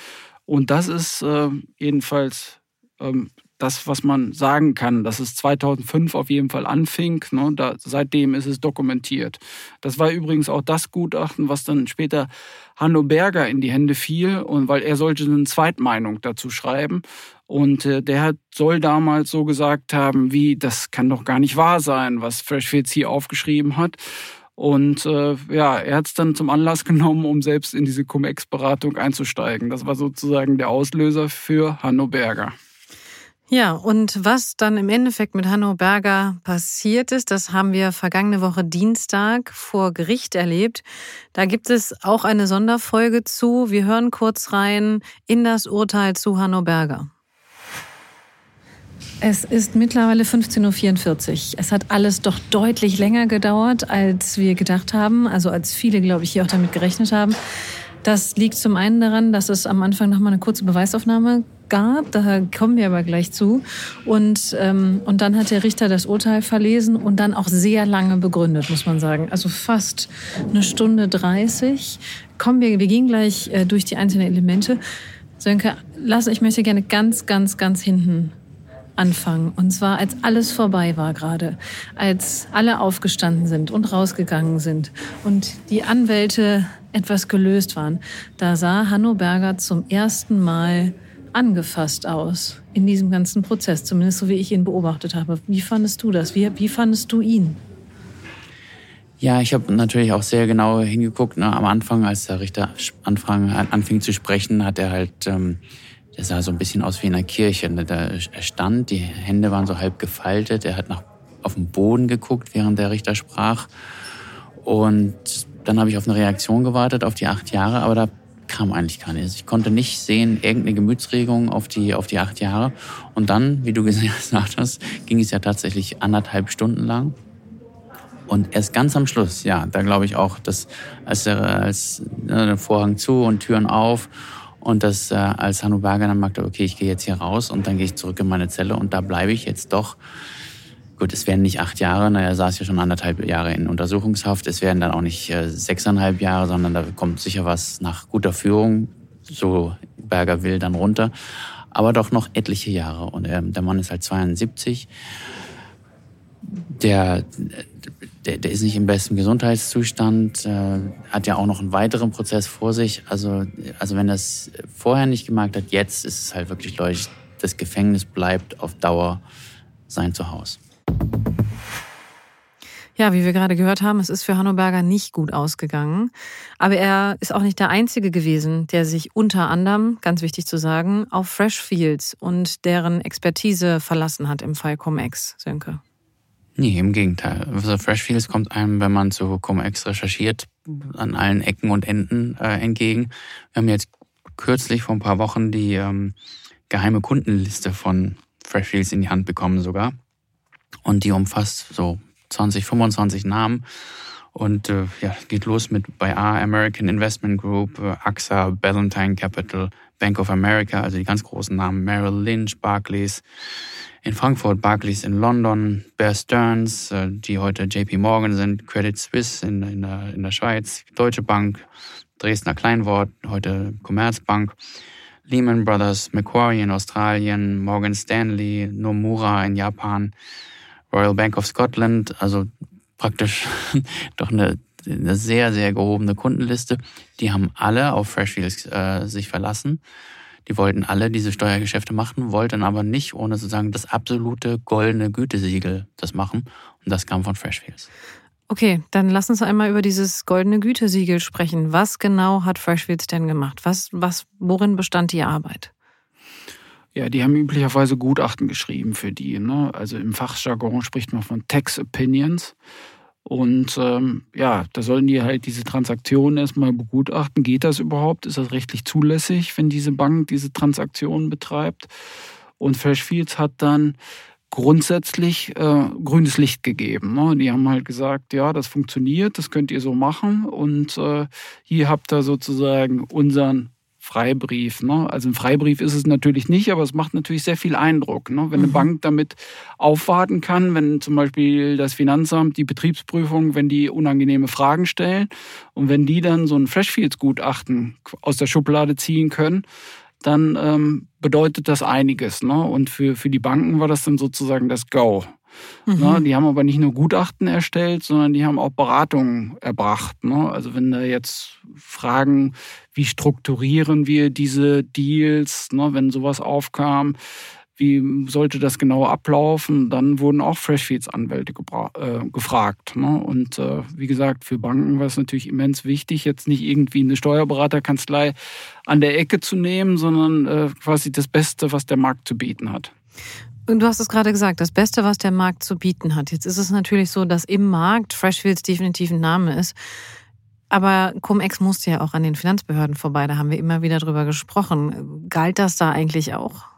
Und 0.44 0.70
das 0.70 0.86
ist 0.86 1.22
äh, 1.22 1.48
jedenfalls 1.76 2.60
ähm, 3.00 3.30
das, 3.58 3.86
was 3.86 4.02
man 4.02 4.32
sagen 4.32 4.74
kann, 4.74 5.02
dass 5.02 5.18
es 5.18 5.34
2005 5.36 6.14
auf 6.14 6.30
jeden 6.30 6.50
Fall 6.50 6.66
anfing. 6.66 7.24
Ne, 7.30 7.52
da, 7.54 7.74
seitdem 7.78 8.34
ist 8.34 8.46
es 8.46 8.60
dokumentiert. 8.60 9.38
Das 9.80 9.98
war 9.98 10.10
übrigens 10.10 10.48
auch 10.48 10.62
das 10.62 10.90
Gutachten, 10.90 11.48
was 11.48 11.64
dann 11.64 11.86
später 11.86 12.28
Hanno 12.76 13.02
Berger 13.02 13.48
in 13.48 13.60
die 13.60 13.70
Hände 13.70 13.94
fiel, 13.94 14.38
und 14.38 14.68
weil 14.68 14.82
er 14.82 14.96
sollte 14.96 15.24
eine 15.24 15.44
Zweitmeinung 15.44 16.20
dazu 16.20 16.50
schreiben. 16.50 17.02
Und 17.46 17.86
äh, 17.86 18.02
der 18.02 18.22
hat, 18.22 18.36
soll 18.54 18.80
damals 18.80 19.30
so 19.30 19.44
gesagt 19.44 19.94
haben, 19.94 20.32
wie, 20.32 20.56
das 20.56 20.90
kann 20.90 21.08
doch 21.08 21.24
gar 21.24 21.38
nicht 21.38 21.56
wahr 21.56 21.80
sein, 21.80 22.20
was 22.20 22.40
Freshfields 22.40 22.92
hier 22.92 23.08
aufgeschrieben 23.08 23.76
hat. 23.76 23.96
Und 24.56 25.04
äh, 25.04 25.36
ja, 25.50 25.78
er 25.78 25.96
hat 25.96 26.08
es 26.08 26.14
dann 26.14 26.34
zum 26.34 26.50
Anlass 26.50 26.84
genommen, 26.84 27.24
um 27.24 27.42
selbst 27.42 27.74
in 27.74 27.84
diese 27.84 28.04
Cum-Ex-Beratung 28.04 28.96
einzusteigen. 28.96 29.70
Das 29.70 29.86
war 29.86 29.94
sozusagen 29.94 30.58
der 30.58 30.68
Auslöser 30.68 31.28
für 31.28 31.82
Hanno 31.82 32.08
Berger. 32.08 32.52
Ja, 33.48 33.72
und 33.72 34.24
was 34.24 34.56
dann 34.56 34.76
im 34.76 34.88
Endeffekt 34.88 35.36
mit 35.36 35.46
Hanno 35.46 35.74
Berger 35.74 36.36
passiert 36.42 37.12
ist, 37.12 37.30
das 37.30 37.52
haben 37.52 37.72
wir 37.72 37.92
vergangene 37.92 38.40
Woche 38.40 38.64
Dienstag 38.64 39.52
vor 39.52 39.94
Gericht 39.94 40.34
erlebt. 40.34 40.82
Da 41.32 41.44
gibt 41.44 41.70
es 41.70 41.94
auch 42.02 42.24
eine 42.24 42.48
Sonderfolge 42.48 43.22
zu. 43.22 43.70
Wir 43.70 43.84
hören 43.84 44.10
kurz 44.10 44.52
rein 44.52 44.98
in 45.28 45.44
das 45.44 45.68
Urteil 45.68 46.16
zu 46.16 46.38
Hanno 46.38 46.62
Berger. 46.62 47.08
Es 49.20 49.44
ist 49.44 49.76
mittlerweile 49.76 50.24
15.44 50.24 51.52
Uhr. 51.54 51.60
Es 51.60 51.70
hat 51.70 51.86
alles 51.92 52.22
doch 52.22 52.40
deutlich 52.50 52.98
länger 52.98 53.28
gedauert, 53.28 53.88
als 53.88 54.38
wir 54.38 54.56
gedacht 54.56 54.92
haben, 54.92 55.28
also 55.28 55.50
als 55.50 55.72
viele, 55.72 56.00
glaube 56.00 56.24
ich, 56.24 56.32
hier 56.32 56.42
auch 56.42 56.48
damit 56.48 56.72
gerechnet 56.72 57.12
haben. 57.12 57.34
Das 58.02 58.36
liegt 58.36 58.56
zum 58.56 58.76
einen 58.76 59.00
daran, 59.00 59.32
dass 59.32 59.48
es 59.48 59.66
am 59.66 59.82
Anfang 59.84 60.10
noch 60.10 60.18
mal 60.18 60.30
eine 60.30 60.40
kurze 60.40 60.64
Beweisaufnahme 60.64 61.44
gab. 61.68 62.10
Da 62.12 62.40
kommen 62.56 62.76
wir 62.76 62.86
aber 62.86 63.02
gleich 63.02 63.32
zu. 63.32 63.62
Und, 64.04 64.56
ähm, 64.58 65.00
und 65.04 65.20
dann 65.20 65.36
hat 65.36 65.50
der 65.50 65.64
Richter 65.64 65.88
das 65.88 66.06
Urteil 66.06 66.42
verlesen 66.42 66.96
und 66.96 67.16
dann 67.16 67.34
auch 67.34 67.48
sehr 67.48 67.86
lange 67.86 68.16
begründet, 68.16 68.70
muss 68.70 68.86
man 68.86 69.00
sagen. 69.00 69.28
Also 69.30 69.48
fast 69.48 70.08
eine 70.48 70.62
Stunde 70.62 71.08
30. 71.08 71.98
Kommen 72.38 72.60
wir, 72.60 72.78
wir 72.78 72.86
gehen 72.86 73.08
gleich 73.08 73.48
äh, 73.52 73.64
durch 73.64 73.84
die 73.84 73.96
einzelnen 73.96 74.26
Elemente. 74.26 74.78
Sönke, 75.38 75.76
lass, 75.98 76.26
ich 76.26 76.40
möchte 76.40 76.62
gerne 76.62 76.82
ganz, 76.82 77.26
ganz, 77.26 77.56
ganz 77.56 77.82
hinten 77.82 78.32
anfangen. 78.96 79.52
Und 79.54 79.70
zwar, 79.70 79.98
als 79.98 80.16
alles 80.22 80.52
vorbei 80.52 80.96
war 80.96 81.14
gerade, 81.14 81.58
als 81.94 82.48
alle 82.52 82.80
aufgestanden 82.80 83.46
sind 83.46 83.70
und 83.70 83.92
rausgegangen 83.92 84.58
sind 84.58 84.90
und 85.24 85.52
die 85.70 85.82
Anwälte 85.82 86.66
etwas 86.92 87.28
gelöst 87.28 87.76
waren, 87.76 88.00
da 88.38 88.56
sah 88.56 88.88
Hanno 88.88 89.14
Berger 89.14 89.58
zum 89.58 89.84
ersten 89.88 90.40
Mal 90.40 90.94
angefasst 91.36 92.06
aus 92.06 92.62
in 92.72 92.86
diesem 92.86 93.10
ganzen 93.10 93.42
Prozess, 93.42 93.84
zumindest 93.84 94.18
so 94.18 94.28
wie 94.28 94.34
ich 94.34 94.52
ihn 94.52 94.64
beobachtet 94.64 95.14
habe. 95.14 95.38
Wie 95.46 95.60
fandest 95.60 96.02
du 96.02 96.10
das? 96.10 96.34
Wie, 96.34 96.50
wie 96.58 96.68
fandest 96.68 97.12
du 97.12 97.20
ihn? 97.20 97.56
Ja, 99.18 99.42
ich 99.42 99.52
habe 99.52 99.72
natürlich 99.72 100.12
auch 100.12 100.22
sehr 100.22 100.46
genau 100.46 100.80
hingeguckt. 100.80 101.36
Ne? 101.36 101.54
Am 101.54 101.66
Anfang, 101.66 102.06
als 102.06 102.26
der 102.26 102.40
Richter 102.40 102.70
anfang, 103.02 103.50
anfing 103.50 104.00
zu 104.00 104.14
sprechen, 104.14 104.64
hat 104.64 104.78
er 104.78 104.90
halt, 104.90 105.26
ähm, 105.26 105.58
der 106.16 106.24
sah 106.24 106.40
so 106.40 106.50
ein 106.50 106.58
bisschen 106.58 106.82
aus 106.82 107.02
wie 107.02 107.06
in 107.08 107.14
einer 107.14 107.22
Kirche. 107.22 107.68
Ne? 107.68 107.84
Da, 107.84 108.08
er 108.08 108.42
stand, 108.42 108.90
die 108.90 108.96
Hände 108.96 109.50
waren 109.50 109.66
so 109.66 109.78
halb 109.78 109.98
gefaltet. 109.98 110.64
Er 110.64 110.76
hat 110.76 110.88
nach, 110.88 111.02
auf 111.42 111.54
den 111.54 111.66
Boden 111.66 112.08
geguckt, 112.08 112.54
während 112.54 112.78
der 112.78 112.90
Richter 112.90 113.14
sprach. 113.14 113.68
Und 114.64 115.14
dann 115.64 115.78
habe 115.78 115.90
ich 115.90 115.98
auf 115.98 116.08
eine 116.08 116.16
Reaktion 116.16 116.64
gewartet, 116.64 117.04
auf 117.04 117.14
die 117.14 117.26
acht 117.26 117.50
Jahre, 117.52 117.80
aber 117.80 117.94
da 117.94 118.08
kam 118.48 118.72
eigentlich 118.72 119.00
gar 119.00 119.12
nichts. 119.12 119.34
Ich 119.34 119.46
konnte 119.46 119.70
nicht 119.70 119.98
sehen, 119.98 120.38
irgendeine 120.42 120.74
Gemütsregung 120.74 121.48
auf 121.48 121.68
die, 121.68 121.94
auf 121.94 122.06
die 122.06 122.18
acht 122.18 122.40
Jahre. 122.40 122.72
Und 123.14 123.30
dann, 123.30 123.64
wie 123.64 123.72
du 123.72 123.82
gesagt 123.84 124.56
hast, 124.56 124.80
ging 125.06 125.20
es 125.20 125.30
ja 125.30 125.38
tatsächlich 125.38 126.02
anderthalb 126.02 126.50
Stunden 126.50 126.84
lang. 126.84 127.14
Und 128.26 128.54
erst 128.54 128.72
ganz 128.72 128.96
am 128.96 129.06
Schluss, 129.06 129.44
ja, 129.44 129.66
da 129.66 129.82
glaube 129.82 130.04
ich 130.04 130.16
auch, 130.16 130.38
dass 130.38 130.66
als 131.04 131.28
als 131.28 132.02
der 132.06 132.56
Vorhang 132.56 132.96
zu 132.96 133.22
und 133.22 133.38
Türen 133.40 133.66
auf 133.66 134.08
und 134.58 134.82
dass 134.82 135.12
äh, 135.12 135.14
als 135.14 135.62
Hanno 135.62 135.78
Berger 135.78 136.08
dann 136.08 136.18
merkte, 136.18 136.44
okay, 136.44 136.64
ich 136.64 136.76
gehe 136.76 136.88
jetzt 136.88 137.04
hier 137.04 137.14
raus 137.14 137.50
und 137.50 137.68
dann 137.68 137.76
gehe 137.76 137.86
ich 137.86 137.94
zurück 137.94 138.18
in 138.18 138.26
meine 138.26 138.48
Zelle 138.48 138.74
und 138.74 138.92
da 138.92 139.00
bleibe 139.00 139.32
ich 139.32 139.44
jetzt 139.44 139.72
doch 139.72 139.96
Gut, 140.98 141.12
es 141.12 141.26
werden 141.26 141.42
nicht 141.42 141.60
acht 141.60 141.78
Jahre, 141.78 142.10
na, 142.10 142.22
er 142.22 142.34
saß 142.34 142.58
ja 142.58 142.64
schon 142.64 142.78
anderthalb 142.78 143.22
Jahre 143.24 143.52
in 143.52 143.66
Untersuchungshaft. 143.66 144.46
Es 144.46 144.62
werden 144.62 144.80
dann 144.80 144.92
auch 144.92 145.02
nicht 145.02 145.28
äh, 145.30 145.48
sechseinhalb 145.50 146.22
Jahre, 146.22 146.46
sondern 146.46 146.72
da 146.72 146.84
kommt 146.94 147.20
sicher 147.20 147.44
was 147.44 147.82
nach 147.82 148.08
guter 148.08 148.32
Führung, 148.32 148.88
so 149.22 149.76
Berger 149.98 150.42
will, 150.42 150.58
dann 150.58 150.74
runter. 150.74 151.10
Aber 151.68 151.92
doch 151.92 152.12
noch 152.12 152.30
etliche 152.32 152.70
Jahre. 152.70 153.10
Und 153.10 153.28
ähm, 153.28 153.52
der 153.52 153.62
Mann 153.62 153.78
ist 153.78 153.90
halt 153.90 154.02
72. 154.02 154.88
Der, 156.82 157.24
der, 158.24 158.38
der 158.38 158.50
ist 158.50 158.62
nicht 158.62 158.76
im 158.76 158.86
besten 158.86 159.16
Gesundheitszustand, 159.16 160.46
äh, 160.46 160.78
hat 161.10 161.26
ja 161.26 161.36
auch 161.36 161.44
noch 161.44 161.60
einen 161.60 161.72
weiteren 161.72 162.10
Prozess 162.10 162.46
vor 162.46 162.72
sich. 162.72 163.02
Also, 163.06 163.44
also 163.78 163.96
wenn 163.96 164.06
das 164.06 164.50
vorher 164.74 165.04
nicht 165.04 165.26
gemerkt 165.26 165.56
hat, 165.56 165.64
jetzt 165.72 166.06
ist 166.06 166.24
es 166.24 166.34
halt 166.34 166.48
wirklich 166.48 166.76
deutlich, 166.76 167.08
das 167.42 167.58
Gefängnis 167.58 168.06
bleibt 168.06 168.60
auf 168.60 168.72
Dauer 168.74 169.20
sein 169.88 170.14
Zuhause. 170.14 170.58
Ja, 172.98 173.12
wie 173.12 173.24
wir 173.24 173.34
gerade 173.34 173.56
gehört 173.56 173.82
haben, 173.82 174.00
es 174.00 174.08
ist 174.08 174.22
für 174.22 174.38
Hanno 174.38 174.54
Berger 174.54 174.82
nicht 174.82 175.12
gut 175.12 175.32
ausgegangen. 175.32 176.10
Aber 176.58 176.76
er 176.76 177.18
ist 177.20 177.34
auch 177.34 177.42
nicht 177.42 177.58
der 177.58 177.68
Einzige 177.68 178.10
gewesen, 178.10 178.66
der 178.68 178.86
sich 178.86 179.14
unter 179.14 179.50
anderem, 179.50 179.98
ganz 180.00 180.22
wichtig 180.22 180.46
zu 180.46 180.56
sagen, 180.56 181.06
auf 181.10 181.28
Freshfields 181.28 182.16
und 182.18 182.64
deren 182.64 183.02
Expertise 183.02 183.80
verlassen 183.80 184.30
hat 184.30 184.40
im 184.40 184.54
Fall 184.54 184.78
Comex, 184.78 185.34
Sönke. 185.36 185.80
Nee, 186.56 186.78
im 186.78 186.94
Gegenteil. 186.94 187.46
Also 187.52 187.76
Freshfields 187.76 188.28
kommt 188.28 188.52
einem, 188.52 188.80
wenn 188.80 188.92
man 188.92 189.10
zu 189.10 189.38
Comex 189.40 189.86
recherchiert, 189.86 190.46
an 190.94 191.14
allen 191.14 191.42
Ecken 191.42 191.70
und 191.70 191.86
Enden 191.86 192.38
äh, 192.40 192.58
entgegen. 192.60 193.10
Wir 193.52 193.60
haben 193.60 193.68
jetzt 193.68 193.88
kürzlich 194.38 194.82
vor 194.82 194.96
ein 194.96 195.00
paar 195.00 195.18
Wochen 195.18 195.52
die 195.52 195.74
ähm, 195.74 196.14
geheime 196.70 197.02
Kundenliste 197.02 197.72
von 197.72 198.16
Freshfields 198.42 198.92
in 198.92 199.02
die 199.02 199.10
Hand 199.10 199.26
bekommen 199.26 199.60
sogar. 199.60 199.92
Und 200.82 201.04
die 201.04 201.12
umfasst 201.12 201.74
so 201.74 201.98
20, 202.30 202.64
25 202.64 203.24
Namen. 203.24 203.64
Und 204.32 204.68
äh, 204.68 204.84
ja, 205.00 205.16
geht 205.28 205.46
los 205.46 205.70
mit 205.70 205.98
bei 205.98 206.16
A, 206.16 206.42
American 206.42 206.88
Investment 206.88 207.40
Group, 207.40 207.80
AXA, 207.80 208.50
Ballantine 208.50 209.14
Capital, 209.14 209.70
Bank 209.98 210.18
of 210.18 210.28
America, 210.28 210.82
also 210.82 210.98
die 210.98 211.04
ganz 211.04 211.24
großen 211.24 211.56
Namen, 211.56 211.84
Merrill 211.84 212.22
Lynch, 212.22 212.60
Barclays 212.60 213.22
in 214.02 214.12
Frankfurt, 214.12 214.60
Barclays 214.60 215.04
in 215.04 215.20
London, 215.20 215.84
Bear 215.96 216.14
Stearns, 216.14 216.90
äh, 216.92 217.08
die 217.10 217.38
heute 217.38 217.64
JP 217.64 217.98
Morgan 217.98 218.34
sind, 218.34 218.66
Credit 218.66 218.96
Suisse 218.96 219.46
in, 219.46 219.62
in, 219.62 219.82
der, 219.82 220.14
in 220.14 220.22
der 220.22 220.30
Schweiz, 220.30 220.84
Deutsche 220.94 221.22
Bank, 221.22 221.64
Dresdner 222.18 222.54
Kleinwort, 222.54 223.08
heute 223.26 223.74
Commerzbank, 223.82 224.52
Lehman 225.24 225.64
Brothers, 225.64 226.12
Macquarie 226.12 226.60
in 226.60 226.70
Australien, 226.70 227.64
Morgan 227.64 227.94
Stanley, 227.94 228.68
Nomura 228.70 229.44
in 229.44 229.56
Japan, 229.56 230.12
Royal 230.92 231.14
Bank 231.14 231.36
of 231.36 231.46
Scotland, 231.46 232.20
also 232.20 232.46
praktisch 232.98 233.46
doch 234.16 234.30
eine, 234.30 234.58
eine 234.86 235.16
sehr, 235.16 235.52
sehr 235.52 235.72
gehobene 235.72 236.14
Kundenliste. 236.14 236.78
Die 237.20 237.32
haben 237.32 237.50
alle 237.54 237.92
auf 237.92 238.08
Freshfields 238.08 238.66
äh, 238.66 239.06
sich 239.06 239.28
verlassen. 239.28 239.80
Die 240.48 240.56
wollten 240.56 240.84
alle 240.84 241.10
diese 241.10 241.32
Steuergeschäfte 241.32 241.92
machen, 241.92 242.30
wollten 242.30 242.62
aber 242.62 242.82
nicht 242.82 243.14
ohne 243.14 243.36
sozusagen 243.36 243.72
das 243.72 243.86
absolute 243.86 244.60
goldene 244.60 245.10
Gütesiegel 245.10 245.88
das 245.96 246.14
machen. 246.14 246.44
Und 246.84 246.92
das 246.92 247.06
kam 247.06 247.24
von 247.24 247.34
Freshfields. 247.34 247.90
Okay, 248.48 248.80
dann 248.92 249.10
lass 249.10 249.28
uns 249.28 249.42
einmal 249.42 249.70
über 249.70 249.82
dieses 249.82 250.24
goldene 250.24 250.60
Gütesiegel 250.60 251.18
sprechen. 251.18 251.72
Was 251.72 251.98
genau 251.98 252.44
hat 252.44 252.60
Freshfields 252.60 253.08
denn 253.08 253.26
gemacht? 253.26 253.64
Was, 253.64 253.88
was, 253.90 254.26
worin 254.38 254.76
bestand 254.76 255.10
die 255.10 255.24
Arbeit? 255.24 255.72
Ja, 256.96 257.10
die 257.10 257.22
haben 257.22 257.36
üblicherweise 257.36 257.98
Gutachten 257.98 258.48
geschrieben 258.48 258.94
für 258.94 259.12
die. 259.12 259.38
Ne? 259.38 259.70
Also 259.74 259.98
im 259.98 260.14
Fachjargon 260.14 260.80
spricht 260.80 261.12
man 261.12 261.22
von 261.22 261.44
Tax 261.46 261.78
Opinions. 261.78 262.56
Und 263.22 263.76
ähm, 263.78 264.22
ja, 264.34 264.64
da 264.72 264.80
sollen 264.80 265.06
die 265.06 265.20
halt 265.20 265.44
diese 265.44 265.62
Transaktionen 265.62 266.38
erstmal 266.38 266.72
begutachten. 266.72 267.42
Geht 267.42 267.64
das 267.64 267.80
überhaupt? 267.80 268.24
Ist 268.24 268.38
das 268.38 268.50
rechtlich 268.50 268.86
zulässig, 268.86 269.58
wenn 269.58 269.68
diese 269.68 269.92
Bank 269.92 270.28
diese 270.28 270.54
Transaktionen 270.54 271.28
betreibt? 271.28 271.84
Und 272.56 272.78
Freshfields 272.78 273.38
hat 273.38 273.52
dann 273.58 273.98
grundsätzlich 274.48 275.54
äh, 275.54 275.90
grünes 276.02 276.38
Licht 276.38 276.62
gegeben. 276.62 277.12
Ne? 277.12 277.36
Die 277.36 277.50
haben 277.50 277.68
halt 277.68 277.84
gesagt, 277.84 278.32
ja, 278.32 278.54
das 278.54 278.68
funktioniert, 278.68 279.36
das 279.36 279.50
könnt 279.50 279.70
ihr 279.70 279.82
so 279.82 279.92
machen 279.92 280.46
und 280.46 280.96
äh, 280.96 281.26
hier 281.62 281.90
habt 281.90 282.10
ihr 282.10 282.22
sozusagen 282.22 283.04
unseren 283.12 283.75
Freibrief. 284.06 284.84
Ne? 284.84 285.12
Also 285.12 285.28
ein 285.28 285.34
Freibrief 285.34 285.80
ist 285.80 285.92
es 285.92 286.06
natürlich 286.06 286.48
nicht, 286.48 286.70
aber 286.70 286.84
es 286.84 286.94
macht 286.94 287.12
natürlich 287.12 287.42
sehr 287.42 287.56
viel 287.56 287.74
Eindruck. 287.74 288.30
Ne? 288.30 288.52
Wenn 288.52 288.60
mhm. 288.60 288.66
eine 288.66 288.72
Bank 288.72 289.02
damit 289.02 289.34
aufwarten 289.78 290.40
kann, 290.40 290.76
wenn 290.76 291.00
zum 291.00 291.16
Beispiel 291.16 291.76
das 291.76 291.92
Finanzamt, 291.92 292.56
die 292.56 292.62
Betriebsprüfung, 292.62 293.56
wenn 293.56 293.68
die 293.68 293.90
unangenehme 293.90 294.46
Fragen 294.46 294.86
stellen 294.86 295.28
und 295.74 295.88
wenn 295.88 296.06
die 296.06 296.20
dann 296.20 296.46
so 296.46 296.56
ein 296.56 296.68
Freshfields-Gutachten 296.68 297.96
aus 298.20 298.36
der 298.36 298.46
Schublade 298.46 298.94
ziehen 298.94 299.28
können, 299.28 299.64
dann 300.22 300.58
ähm, 300.60 301.08
bedeutet 301.20 301.68
das 301.68 301.82
einiges. 301.82 302.42
Ne? 302.42 302.60
Und 302.60 302.90
für, 302.90 303.16
für 303.16 303.30
die 303.30 303.38
Banken 303.38 303.80
war 303.80 303.88
das 303.88 304.04
dann 304.04 304.18
sozusagen 304.18 304.68
das 304.68 304.86
Go. 304.88 305.24
Mhm. 305.86 306.00
Ne? 306.00 306.22
Die 306.22 306.34
haben 306.34 306.46
aber 306.46 306.64
nicht 306.64 306.78
nur 306.78 306.92
Gutachten 306.92 307.46
erstellt, 307.46 308.02
sondern 308.02 308.32
die 308.32 308.44
haben 308.44 308.58
auch 308.58 308.70
Beratungen 308.70 309.56
erbracht. 309.60 310.22
Ne? 310.24 310.50
Also 310.50 310.74
wenn 310.74 310.90
da 310.90 311.00
jetzt 311.00 311.58
Fragen, 311.74 312.54
wie 312.92 313.04
strukturieren 313.04 314.06
wir 314.06 314.30
diese 314.30 314.84
Deals, 314.84 315.68
ne? 315.72 315.92
wenn 315.92 316.10
sowas 316.10 316.40
aufkam, 316.40 317.14
wie 317.76 318.26
sollte 318.28 318.58
das 318.58 318.78
genau 318.78 319.04
ablaufen? 319.04 319.90
Dann 319.90 320.18
wurden 320.18 320.40
auch 320.40 320.56
Freshfields-Anwälte 320.56 321.52
äh, 321.52 322.26
gefragt. 322.30 322.96
Ne? 322.96 323.18
Und 323.18 323.58
äh, 323.58 323.82
wie 323.94 324.06
gesagt, 324.06 324.44
für 324.44 324.58
Banken 324.58 324.98
war 324.98 325.06
es 325.06 325.16
natürlich 325.16 325.48
immens 325.48 325.84
wichtig, 325.84 326.24
jetzt 326.24 326.48
nicht 326.48 326.62
irgendwie 326.62 327.00
eine 327.00 327.16
Steuerberaterkanzlei 327.16 328.32
an 328.86 329.00
der 329.00 329.18
Ecke 329.18 329.40
zu 329.40 329.56
nehmen, 329.56 329.98
sondern 329.98 330.46
äh, 330.46 330.70
quasi 330.82 331.12
das 331.12 331.28
Beste, 331.28 331.72
was 331.72 331.84
der 331.84 331.98
Markt 331.98 332.26
zu 332.26 332.36
bieten 332.36 332.72
hat. 332.72 332.92
Und 333.68 333.80
du 333.80 333.86
hast 333.86 334.00
es 334.00 334.08
gerade 334.08 334.32
gesagt, 334.32 334.60
das 334.60 334.70
Beste, 334.70 335.04
was 335.04 335.18
der 335.18 335.32
Markt 335.32 335.62
zu 335.62 335.76
bieten 335.76 336.14
hat. 336.14 336.30
Jetzt 336.30 336.46
ist 336.46 336.56
es 336.58 336.70
natürlich 336.70 337.10
so, 337.10 337.24
dass 337.24 337.44
im 337.44 337.68
Markt 337.68 338.14
Freshfields 338.14 338.62
definitiv 338.62 339.10
ein 339.10 339.20
Name 339.20 339.58
ist. 339.58 339.74
Aber 340.68 341.12
Cum-Ex 341.20 341.60
musste 341.60 341.90
ja 341.90 342.00
auch 342.00 342.14
an 342.14 342.22
den 342.22 342.36
Finanzbehörden 342.36 342.96
vorbei. 342.96 343.26
Da 343.26 343.36
haben 343.36 343.50
wir 343.50 343.58
immer 343.58 343.82
wieder 343.82 343.98
drüber 343.98 344.24
gesprochen. 344.24 345.28
Galt 345.28 345.58
das 345.58 345.76
da 345.76 345.90
eigentlich 345.90 346.34
auch? 346.34 346.75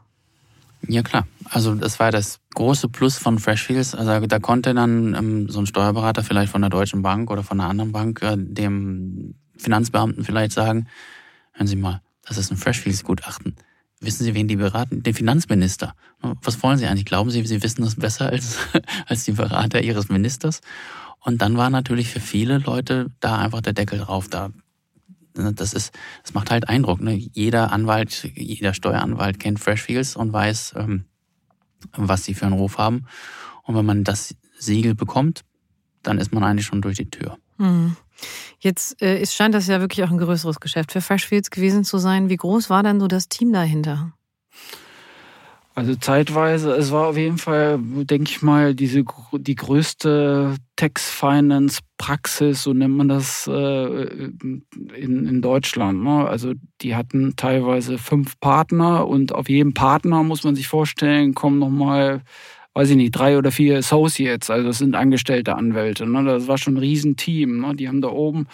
Ja 0.87 1.03
klar, 1.03 1.27
also 1.45 1.75
das 1.75 1.99
war 1.99 2.11
das 2.13 2.41
große 2.55 2.89
Plus 2.89 3.19
von 3.19 3.39
Freshfields. 3.39 3.95
Also 3.95 4.27
da 4.27 4.39
konnte 4.39 4.75
dann 4.75 5.15
ähm, 5.15 5.49
so 5.49 5.59
ein 5.59 5.67
Steuerberater 5.67 6.23
vielleicht 6.23 6.53
von 6.53 6.61
der 6.61 6.71
Deutschen 6.71 7.03
Bank 7.03 7.31
oder 7.31 7.43
von 7.43 7.61
einer 7.61 7.69
anderen 7.69 7.93
Bank 7.93 8.23
äh, 8.23 8.37
dem 8.37 9.35
Finanzbeamten 9.57 10.25
vielleicht 10.25 10.53
sagen, 10.53 10.87
hören 11.53 11.67
Sie 11.67 11.77
mal, 11.77 12.01
das 12.25 12.39
ist 12.39 12.51
ein 12.51 12.57
Freshfields-Gutachten. 12.57 13.57
Wissen 14.01 14.23
Sie, 14.23 14.35
wen 14.35 14.47
die 14.47 14.57
beraten? 14.57 15.03
Den 15.03 15.15
Finanzminister. 15.15 15.95
Was 16.21 16.63
wollen 16.63 16.79
Sie 16.79 16.87
eigentlich? 16.87 17.05
Glauben 17.05 17.31
Sie, 17.31 17.45
Sie 17.45 17.63
wissen 17.63 17.83
das 17.83 17.97
besser 17.97 18.29
als, 18.29 18.57
als 19.07 19.25
die 19.25 19.33
Berater 19.33 19.83
Ihres 19.83 20.09
Ministers? 20.09 20.61
Und 21.21 21.43
dann 21.43 21.57
war 21.57 21.69
natürlich 21.69 22.09
für 22.09 22.21
viele 22.21 22.59
Leute 22.59 23.11
da 23.19 23.39
einfach 23.39 23.61
der 23.61 23.73
Deckel 23.73 23.99
drauf. 23.99 24.29
Da 24.29 24.51
das 25.55 25.73
ist, 25.73 25.93
das 26.23 26.35
macht 26.35 26.51
halt 26.51 26.69
Eindruck. 26.69 27.01
Ne? 27.01 27.15
Jeder 27.15 27.73
Anwalt, 27.73 28.31
jeder 28.35 28.75
Steueranwalt 28.75 29.39
kennt 29.39 29.61
Freshfields 29.61 30.17
und 30.17 30.33
weiß, 30.33 30.75
ähm, 30.77 31.05
was 31.97 32.25
sie 32.25 32.35
für 32.35 32.47
einen 32.47 32.55
Ruf 32.55 32.79
haben. 32.79 33.07
Und 33.63 33.75
wenn 33.75 33.87
man 33.87 34.05
das 34.05 34.35
Siegel 34.59 34.95
bekommt, 34.95 35.43
dann 36.03 36.19
ist 36.19 36.33
man 36.33 36.45
eigentlich 36.45 36.67
schon 36.67 36.83
durch 36.83 36.97
die 36.97 37.11
Tür. 37.11 37.39
Mhm. 37.59 37.97
Jetzt 38.61 39.01
äh, 39.01 39.21
ist, 39.21 39.35
scheint 39.35 39.55
das 39.55 39.69
ja 39.69 39.81
wirklich 39.81 40.05
auch 40.05 40.11
ein 40.11 40.19
größeres 40.19 40.61
Geschäft 40.61 40.93
für 40.93 41.01
Freshfields 41.01 41.51
gewesen 41.51 41.85
zu 41.85 41.99
sein. 41.99 42.29
Wie 42.29 42.37
groß 42.37 42.71
war 42.71 42.83
denn 42.83 43.01
so 43.01 43.07
das 43.07 43.29
Team 43.29 43.53
dahinter? 43.53 44.13
Also 45.79 45.95
zeitweise, 45.95 46.73
es 46.73 46.91
war 46.91 47.07
auf 47.07 47.17
jeden 47.17 47.39
Fall, 47.39 47.79
denke 47.81 48.29
ich 48.29 48.43
mal, 48.43 48.75
diese 48.75 49.05
die 49.33 49.55
größte 49.55 50.57
Tax 50.75 51.09
Finance 51.09 51.83
Praxis, 51.99 52.65
so 52.65 52.73
nennt 52.73 52.97
man 52.97 53.07
das 53.07 53.47
äh, 53.47 53.53
in, 53.53 54.65
in 54.97 55.41
Deutschland. 55.41 56.03
Ne? 56.03 56.27
Also 56.27 56.55
die 56.81 56.97
hatten 56.97 57.37
teilweise 57.37 57.97
fünf 57.97 58.41
Partner 58.41 59.07
und 59.07 59.33
auf 59.33 59.49
jedem 59.49 59.73
Partner 59.73 60.25
muss 60.25 60.43
man 60.43 60.57
sich 60.57 60.67
vorstellen, 60.67 61.37
kommen 61.37 61.61
nochmal, 61.61 62.23
weiß 62.75 62.91
ich 62.91 62.97
nicht, 62.97 63.13
drei 63.13 63.39
oder 63.39 63.53
vier 63.53 63.79
Associates, 63.79 64.51
also 64.51 64.67
das 64.67 64.79
sind 64.79 64.97
angestellte 64.97 65.55
Anwälte. 65.55 66.07
Ne? 66.07 66.25
Das 66.25 66.49
war 66.49 66.59
schon 66.59 66.75
ein 66.75 66.79
Riesenteam. 66.79 67.61
Ne? 67.61 67.77
Die 67.77 67.87
haben 67.87 68.01
da 68.01 68.09
oben 68.09 68.49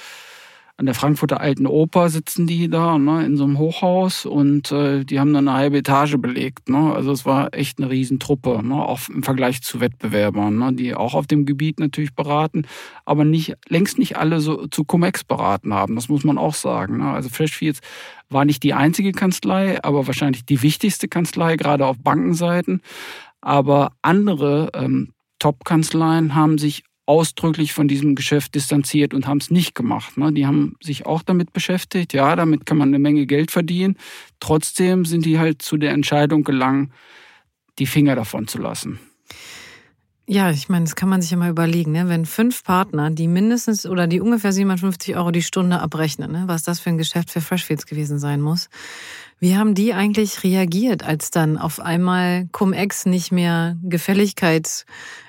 an 0.76 0.86
der 0.86 0.94
Frankfurter 0.94 1.40
Alten 1.40 1.66
Oper 1.66 2.10
sitzen 2.10 2.48
die 2.48 2.68
da, 2.68 2.98
ne, 2.98 3.24
in 3.24 3.36
so 3.36 3.44
einem 3.44 3.58
Hochhaus 3.58 4.26
und 4.26 4.72
äh, 4.72 5.04
die 5.04 5.20
haben 5.20 5.32
dann 5.32 5.46
eine 5.46 5.56
halbe 5.56 5.78
Etage 5.78 6.16
belegt. 6.16 6.68
Ne? 6.68 6.92
Also 6.92 7.12
es 7.12 7.24
war 7.24 7.54
echt 7.54 7.78
eine 7.78 7.90
Riesentruppe, 7.90 8.60
ne? 8.64 8.74
auch 8.74 9.08
im 9.08 9.22
Vergleich 9.22 9.62
zu 9.62 9.80
Wettbewerbern, 9.80 10.58
ne? 10.58 10.72
die 10.72 10.94
auch 10.94 11.14
auf 11.14 11.28
dem 11.28 11.46
Gebiet 11.46 11.78
natürlich 11.78 12.14
beraten, 12.14 12.66
aber 13.04 13.24
nicht 13.24 13.54
längst 13.68 13.98
nicht 13.98 14.16
alle 14.16 14.40
so 14.40 14.66
zu 14.66 14.84
Cum-Ex 14.84 15.22
beraten 15.22 15.72
haben. 15.72 15.94
Das 15.94 16.08
muss 16.08 16.24
man 16.24 16.38
auch 16.38 16.54
sagen. 16.54 16.98
Ne? 16.98 17.08
Also 17.08 17.28
Freshfields 17.28 17.78
war 18.28 18.44
nicht 18.44 18.64
die 18.64 18.74
einzige 18.74 19.12
Kanzlei, 19.12 19.82
aber 19.84 20.08
wahrscheinlich 20.08 20.44
die 20.44 20.62
wichtigste 20.62 21.06
Kanzlei, 21.06 21.56
gerade 21.56 21.86
auf 21.86 21.98
Bankenseiten. 22.00 22.80
Aber 23.40 23.92
andere 24.02 24.70
ähm, 24.74 25.12
Top-Kanzleien 25.38 26.34
haben 26.34 26.58
sich 26.58 26.82
ausdrücklich 27.06 27.72
von 27.72 27.88
diesem 27.88 28.14
Geschäft 28.14 28.54
distanziert 28.54 29.14
und 29.14 29.26
haben 29.26 29.38
es 29.38 29.50
nicht 29.50 29.74
gemacht. 29.74 30.16
Ne? 30.16 30.32
Die 30.32 30.46
haben 30.46 30.76
sich 30.82 31.06
auch 31.06 31.22
damit 31.22 31.52
beschäftigt. 31.52 32.12
Ja, 32.12 32.34
damit 32.36 32.66
kann 32.66 32.78
man 32.78 32.88
eine 32.88 32.98
Menge 32.98 33.26
Geld 33.26 33.50
verdienen. 33.50 33.96
Trotzdem 34.40 35.04
sind 35.04 35.26
die 35.26 35.38
halt 35.38 35.62
zu 35.62 35.76
der 35.76 35.92
Entscheidung 35.92 36.44
gelangt, 36.44 36.92
die 37.78 37.86
Finger 37.86 38.14
davon 38.14 38.46
zu 38.48 38.58
lassen. 38.58 38.98
Ja, 40.26 40.50
ich 40.50 40.70
meine, 40.70 40.86
das 40.86 40.96
kann 40.96 41.10
man 41.10 41.20
sich 41.20 41.32
ja 41.32 41.36
mal 41.36 41.50
überlegen, 41.50 41.92
ne? 41.92 42.08
wenn 42.08 42.24
fünf 42.24 42.64
Partner, 42.64 43.10
die 43.10 43.28
mindestens 43.28 43.84
oder 43.84 44.06
die 44.06 44.22
ungefähr 44.22 44.52
750 44.52 45.16
Euro 45.16 45.30
die 45.30 45.42
Stunde 45.42 45.80
abrechnen, 45.80 46.32
ne? 46.32 46.44
was 46.46 46.62
das 46.62 46.80
für 46.80 46.88
ein 46.88 46.96
Geschäft 46.96 47.30
für 47.30 47.42
Freshfields 47.42 47.84
gewesen 47.84 48.18
sein 48.18 48.40
muss. 48.40 48.70
Wie 49.40 49.56
haben 49.56 49.74
die 49.74 49.92
eigentlich 49.92 50.42
reagiert, 50.42 51.02
als 51.02 51.30
dann 51.30 51.58
auf 51.58 51.80
einmal 51.80 52.48
Cum-Ex 52.52 53.06
nicht 53.06 53.32
mehr 53.32 53.76
Gefälligkeit 53.82 54.86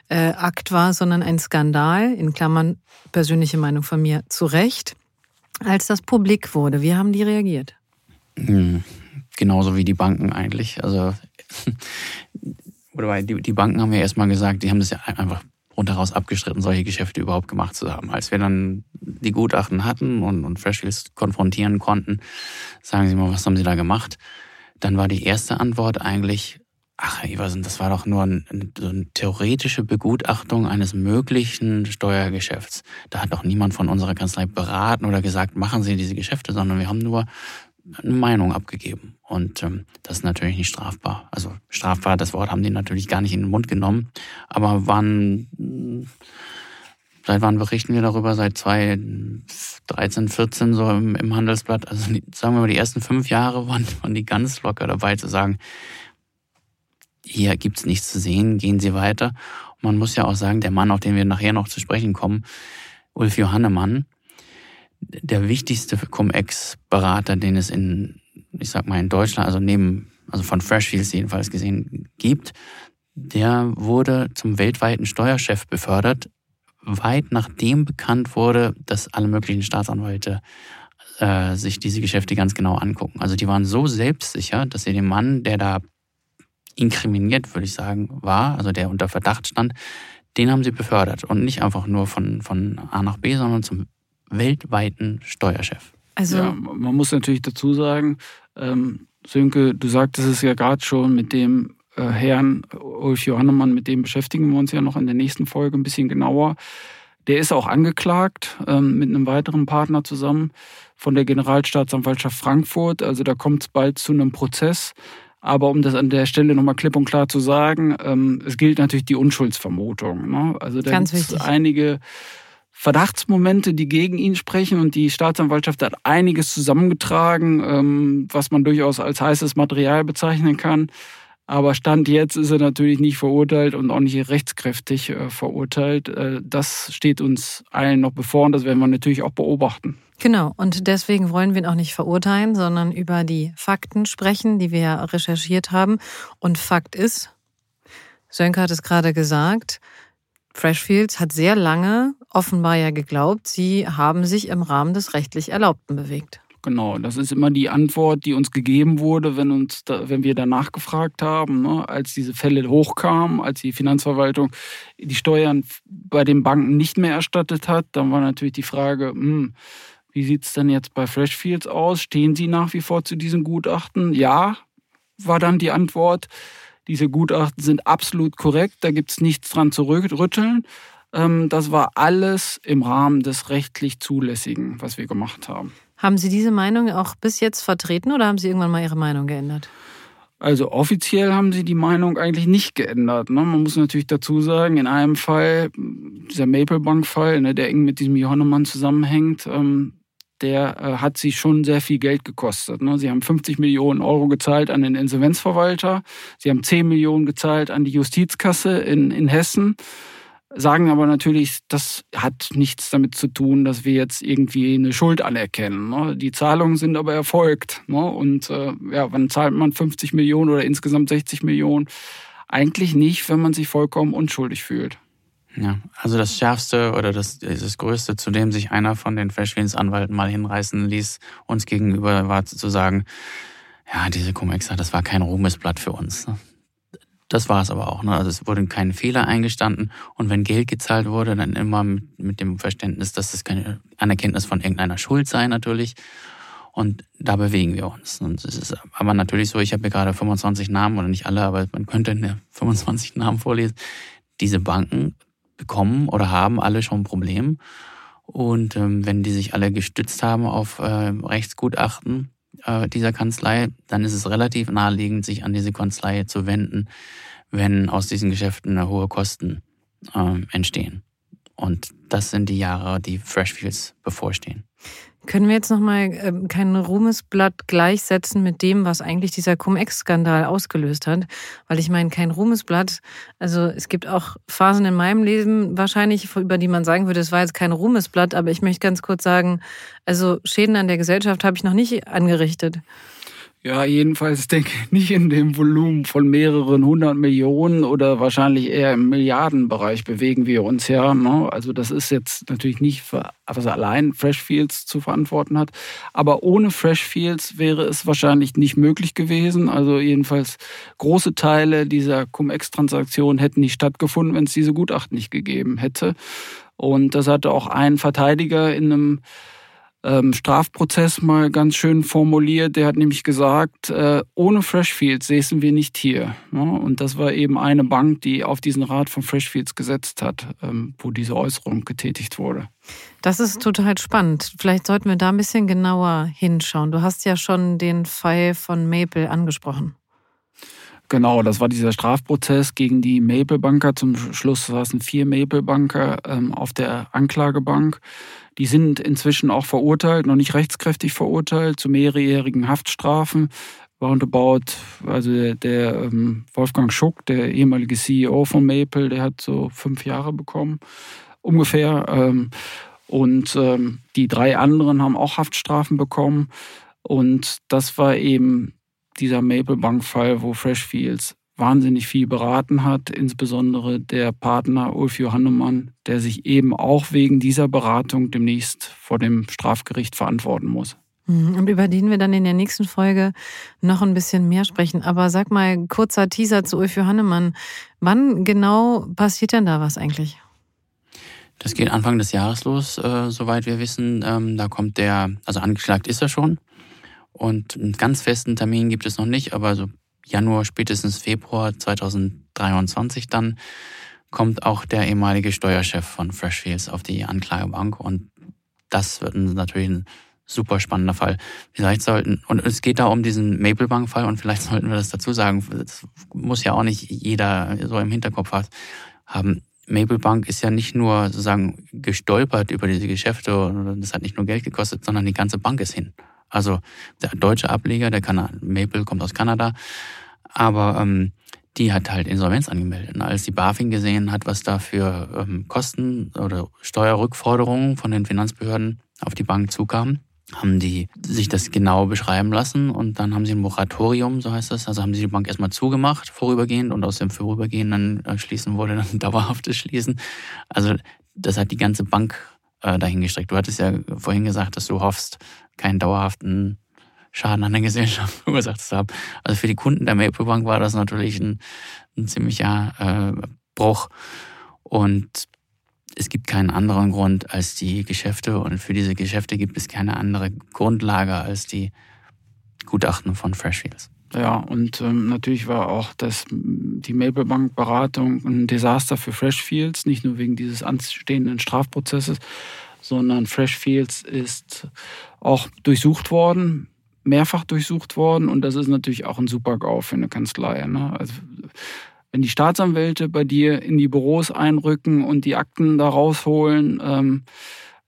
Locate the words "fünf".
53.02-53.30, 359.70-360.06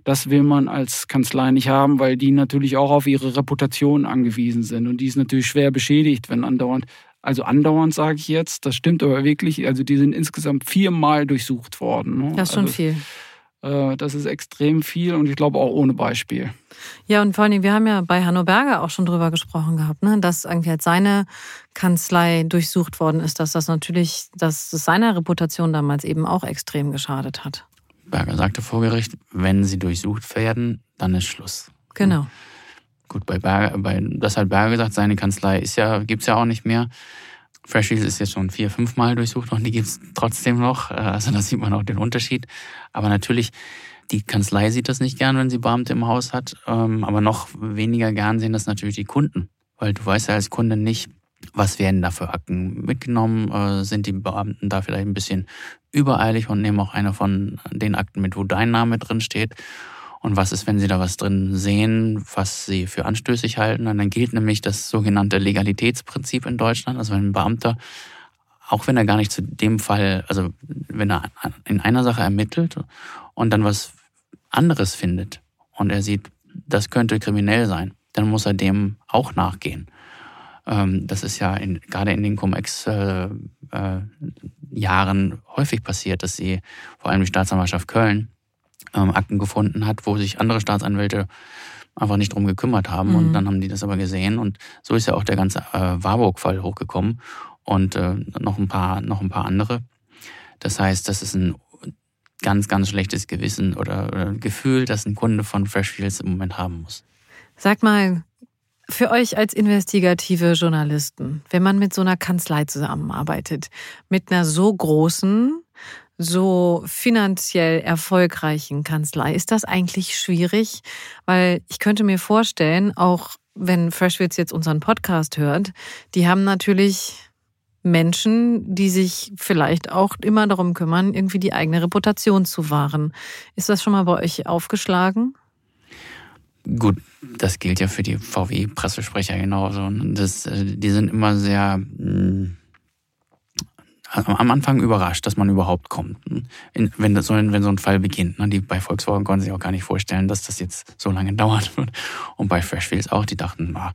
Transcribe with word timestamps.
das 0.08 0.30
will 0.30 0.44
man 0.44 0.70
als 0.70 1.10
Kanzlei 1.10 1.52
nicht 1.52 1.68
haben, 1.68 2.00
weil 2.00 2.16
die 2.16 2.32
natürlich 2.32 2.78
auch 2.78 2.92
auf 2.92 3.08
ihre 3.08 3.36
Reputation 3.36 4.06
angewiesen 4.06 4.64
sind. 4.64 4.88
Und 4.88 5.02
die 5.02 5.06
ist 5.06 5.18
natürlich 5.18 5.48
schwer 5.48 5.70
beschädigt, 5.70 6.30
wenn 6.30 6.46
andauernd, 6.46 6.86
also 7.22 7.44
andauernd 7.44 7.94
sage 7.94 8.16
ich 8.16 8.30
jetzt, 8.30 8.66
das 8.66 8.74
stimmt 8.74 9.04
aber 9.04 9.26
wirklich, 9.26 9.68
also 9.68 9.84
die 9.84 9.98
sind 9.98 10.14
insgesamt 10.14 10.64
viermal 10.64 11.26
durchsucht 11.26 11.82
worden. 11.82 12.20
Ne? 12.20 12.34
Das 12.38 12.48
ist 12.48 12.56
schon 12.56 12.64
also, 12.64 12.74
viel. 12.74 12.96
Äh, 13.62 13.98
das 13.98 14.16
ist 14.16 14.26
extrem 14.26 14.82
viel 14.82 15.14
und 15.14 15.28
ich 15.28 15.36
glaube 15.36 15.60
auch 15.60 15.72
ohne 15.72 15.94
Beispiel. 15.94 16.54
Ja, 17.06 17.22
und 17.22 17.36
vor 17.36 17.44
allem, 17.44 17.62
wir 17.62 17.74
haben 17.74 17.86
ja 17.86 18.00
bei 18.00 18.24
Hanno 18.24 18.46
Berger 18.46 18.84
auch 18.84 18.90
schon 18.90 19.06
drüber 19.06 19.30
gesprochen 19.30 19.76
gehabt, 19.76 20.04
ne, 20.04 20.22
dass 20.22 20.46
irgendwie 20.46 20.70
halt 20.70 20.82
seine 20.82 21.26
Kanzlei 21.74 22.44
durchsucht 22.44 23.02
worden 23.02 23.20
ist, 23.20 23.42
dass 23.42 23.52
das 23.52 23.68
natürlich, 23.68 24.30
dass 24.38 24.72
es 24.72 24.86
seiner 24.86 25.18
Reputation 25.18 25.74
damals 25.74 26.06
eben 26.06 26.26
auch 26.26 26.46
extrem 26.46 26.94
geschadet 26.94 27.44
hat. 27.44 27.66
Berger 28.10 28.36
sagte 28.36 28.62
vor 28.62 28.82
Gericht, 28.82 29.18
wenn 29.32 29.64
sie 29.64 29.80
durchsucht 29.80 30.36
werden, 30.36 30.84
dann 30.98 31.14
ist 31.16 31.26
Schluss. 31.26 31.72
Genau. 31.94 32.28
Gut, 33.08 33.26
bei 33.26 33.40
Berger, 33.40 33.78
bei, 33.78 34.02
das 34.02 34.38
hat 34.38 34.50
Berger 34.50 34.72
gesagt, 34.72 34.94
seine 34.94 35.16
Kanzlei 35.16 35.60
ist 35.60 35.76
ja, 35.78 36.04
gibt's 36.04 36.26
ja 36.26 36.36
auch 36.36 36.46
nicht 36.46 36.66
mehr. 36.66 36.90
Freshies 37.66 38.04
ist 38.04 38.20
jetzt 38.20 38.32
schon 38.32 38.50
vier, 38.50 38.70
fünf 38.70 38.96
Mal 38.96 39.16
durchsucht 39.16 39.52
und 39.52 39.64
die 39.64 39.72
gibt's 39.72 40.00
trotzdem 40.14 40.58
noch. 40.60 40.92
Äh, 40.92 40.96
also 40.96 41.32
da 41.32 41.42
sieht 41.42 41.60
man 41.60 41.74
auch 41.74 41.84
den 41.84 41.98
Unterschied. 41.98 42.48
Aber 42.94 43.10
natürlich, 43.10 43.52
die 44.12 44.24
Kanzlei 44.24 44.70
sieht 44.72 44.88
das 44.88 45.02
nicht 45.02 45.20
gern, 45.20 45.38
wenn 45.38 45.50
sie 45.50 45.58
Beamte 45.58 45.94
im 45.94 46.08
Haus 46.08 46.32
hat. 46.32 46.56
Ähm, 46.66 47.04
aber 47.04 47.20
noch 47.20 47.50
weniger 47.60 48.14
gern 48.14 48.40
sehen 48.40 48.54
das 48.54 48.68
natürlich 48.68 48.96
die 48.96 49.04
Kunden. 49.04 49.50
Weil 49.78 49.94
du 49.94 50.06
weißt 50.06 50.30
ja 50.30 50.36
als 50.36 50.50
Kunde 50.50 50.78
nicht, 50.78 51.10
was 51.54 51.80
werden 51.80 52.02
da 52.02 52.12
für 52.12 52.30
Akten 52.30 52.82
mitgenommen? 52.86 53.52
Äh, 53.52 53.84
sind 53.84 54.06
die 54.06 54.14
Beamten 54.14 54.70
da 54.70 54.82
vielleicht 54.82 55.08
ein 55.08 55.14
bisschen 55.14 55.48
übereilig 55.92 56.50
und 56.50 56.62
nehmen 56.62 56.80
auch 56.80 56.94
eine 56.94 57.14
von 57.14 57.60
den 57.72 57.96
Akten 57.96 58.22
mit, 58.22 58.36
wo 58.36 58.44
dein 58.44 58.72
Name 58.72 58.98
drin 58.98 59.22
steht? 59.22 59.56
Und 60.20 60.36
was 60.36 60.52
ist, 60.52 60.68
wenn 60.68 60.80
sie 60.80 60.88
da 60.88 61.00
was 61.00 61.18
drin 61.18 61.56
sehen, 61.56 62.24
was 62.36 62.66
sie 62.66 62.88
für 62.88 63.06
anstößig 63.06 63.58
halten? 63.58 63.88
Und 63.88 63.98
dann 63.98 64.10
gilt 64.10 64.34
nämlich 64.34 64.62
das 64.62 64.90
sogenannte 64.90 65.38
Legalitätsprinzip 65.38 66.46
in 66.46 66.58
Deutschland. 66.58 66.98
Also 66.98 67.14
wenn 67.14 67.30
ein 67.30 67.34
Beamter, 67.34 67.78
auch 68.68 68.88
wenn 68.88 68.98
er 68.98 69.06
gar 69.06 69.18
nicht 69.18 69.32
zu 69.32 69.42
dem 69.42 69.80
Fall, 69.80 70.26
also 70.28 70.50
wenn 70.90 71.12
er 71.12 71.24
in 71.66 71.80
einer 71.80 72.04
Sache 72.04 72.22
ermittelt 72.22 72.76
und 73.36 73.52
dann 73.52 73.64
was 73.64 73.94
anderes 74.50 74.96
findet 74.96 75.42
und 75.72 75.92
er 75.92 76.02
sieht, 76.02 76.30
das 76.68 76.90
könnte 76.90 77.20
kriminell 77.20 77.68
sein, 77.68 77.94
dann 78.14 78.30
muss 78.30 78.46
er 78.46 78.54
dem 78.54 78.98
auch 79.08 79.36
nachgehen. 79.36 79.88
Ähm, 80.68 81.08
das 81.08 81.24
ist 81.24 81.40
ja 81.40 81.56
in, 81.56 81.80
gerade 81.80 82.12
in 82.12 82.22
den 82.22 82.36
Cum-Ex-Jahren 82.36 83.42
äh, 85.32 85.34
äh, 85.34 85.38
häufig 85.56 85.84
passiert, 85.84 86.24
dass 86.24 86.36
sie, 86.36 86.60
vor 87.00 87.12
allem 87.12 87.22
die 87.22 87.28
Staatsanwaltschaft 87.28 87.88
Köln, 87.88 88.30
ähm, 88.94 89.12
Akten 89.12 89.40
gefunden 89.40 89.88
hat, 89.88 90.06
wo 90.06 90.18
sich 90.18 90.40
andere 90.40 90.62
Staatsanwälte 90.62 91.28
einfach 91.96 92.18
nicht 92.18 92.34
drum 92.34 92.46
gekümmert 92.46 92.90
haben. 92.90 93.10
Mhm. 93.10 93.16
Und 93.16 93.34
dann 93.34 93.48
haben 93.48 93.62
die 93.62 93.68
das 93.68 93.84
aber 93.84 93.98
gesehen. 93.98 94.38
Und 94.38 94.58
so 94.84 94.96
ist 94.96 95.08
ja 95.08 95.14
auch 95.16 95.24
der 95.24 95.36
ganze 95.36 95.60
äh, 95.74 95.96
Warburg-Fall 96.04 96.62
hochgekommen 96.62 97.22
und 97.64 97.96
äh, 97.96 98.16
noch 98.40 98.58
ein 98.58 98.68
paar, 98.68 99.02
noch 99.02 99.22
ein 99.22 99.30
paar 99.30 99.46
andere. 99.46 99.82
Das 100.60 100.80
heißt, 100.80 101.08
das 101.08 101.22
ist 101.22 101.36
ein 101.36 101.56
ganz, 102.42 102.68
ganz 102.68 102.90
schlechtes 102.90 103.28
Gewissen 103.28 103.74
oder, 103.74 104.08
oder 104.08 104.34
Gefühl, 104.34 104.86
das 104.86 105.06
ein 105.06 105.16
Kunde 105.16 105.44
von 105.44 105.66
Freshfields 105.66 106.20
im 106.20 106.32
Moment 106.32 106.58
haben 106.58 106.82
muss. 106.82 107.04
Sag 107.56 107.82
mal, 107.82 108.24
für 108.90 109.12
euch 109.12 109.38
als 109.38 109.54
investigative 109.54 110.54
Journalisten, 110.54 111.44
wenn 111.50 111.64
man 111.64 111.80
mit 111.80 111.94
so 111.94 112.02
einer 112.02 112.18
Kanzlei 112.18 112.66
zusammenarbeitet, 112.66 113.68
mit 114.10 114.32
einer 114.32 114.46
so 114.46 114.74
großen, 114.74 115.62
so 116.18 116.84
finanziell 116.86 117.82
erfolgreichen 117.82 118.84
Kanzlei? 118.84 119.34
Ist 119.34 119.52
das 119.52 119.66
eigentlich 119.66 120.18
schwierig? 120.18 120.82
Weil 121.26 121.62
ich 121.68 121.80
könnte 121.80 122.04
mir 122.04 122.18
vorstellen, 122.18 122.96
auch 122.96 123.32
wenn 123.56 123.92
Freshwitz 123.92 124.38
jetzt 124.38 124.54
unseren 124.54 124.80
Podcast 124.80 125.38
hört, 125.38 125.72
die 126.16 126.28
haben 126.28 126.44
natürlich 126.44 127.28
Menschen, 127.84 128.76
die 128.76 128.90
sich 128.90 129.32
vielleicht 129.38 129.92
auch 129.92 130.16
immer 130.22 130.48
darum 130.48 130.74
kümmern, 130.74 131.14
irgendwie 131.14 131.40
die 131.40 131.54
eigene 131.54 131.82
Reputation 131.82 132.46
zu 132.46 132.70
wahren. 132.70 133.14
Ist 133.56 133.70
das 133.70 133.82
schon 133.82 133.94
mal 133.94 134.04
bei 134.04 134.22
euch 134.22 134.46
aufgeschlagen? 134.46 135.36
Gut, 136.76 136.98
das 137.38 137.60
gilt 137.60 137.80
ja 137.80 137.88
für 137.88 138.04
die 138.04 138.18
VW-Pressesprecher 138.18 139.38
genauso. 139.38 139.90
Das, 139.90 140.46
äh, 140.46 140.66
die 140.66 140.90
sind 140.90 141.10
immer 141.10 141.38
sehr 141.38 141.78
mm, 141.78 142.58
am 144.12 144.52
Anfang 144.52 144.82
überrascht, 144.82 145.26
dass 145.26 145.38
man 145.38 145.50
überhaupt 145.50 145.90
kommt. 145.90 146.18
wenn, 146.74 147.16
das, 147.16 147.30
wenn 147.30 147.64
so 147.64 147.70
ein 147.70 147.78
Fall 147.78 148.00
beginnt. 148.00 148.40
Ne? 148.40 148.50
Die 148.50 148.60
bei 148.60 148.82
Volkswagen 148.82 149.24
konnten 149.24 149.44
sich 149.44 149.52
auch 149.52 149.60
gar 149.60 149.72
nicht 149.72 149.84
vorstellen, 149.84 150.28
dass 150.28 150.44
das 150.44 150.60
jetzt 150.60 150.96
so 150.98 151.12
lange 151.12 151.34
dauern 151.36 151.64
wird. 151.76 151.92
Und 152.36 152.48
bei 152.50 152.62
Freshfields 152.62 153.12
auch, 153.12 153.26
die 153.26 153.38
dachten, 153.38 153.72
na, 153.74 153.94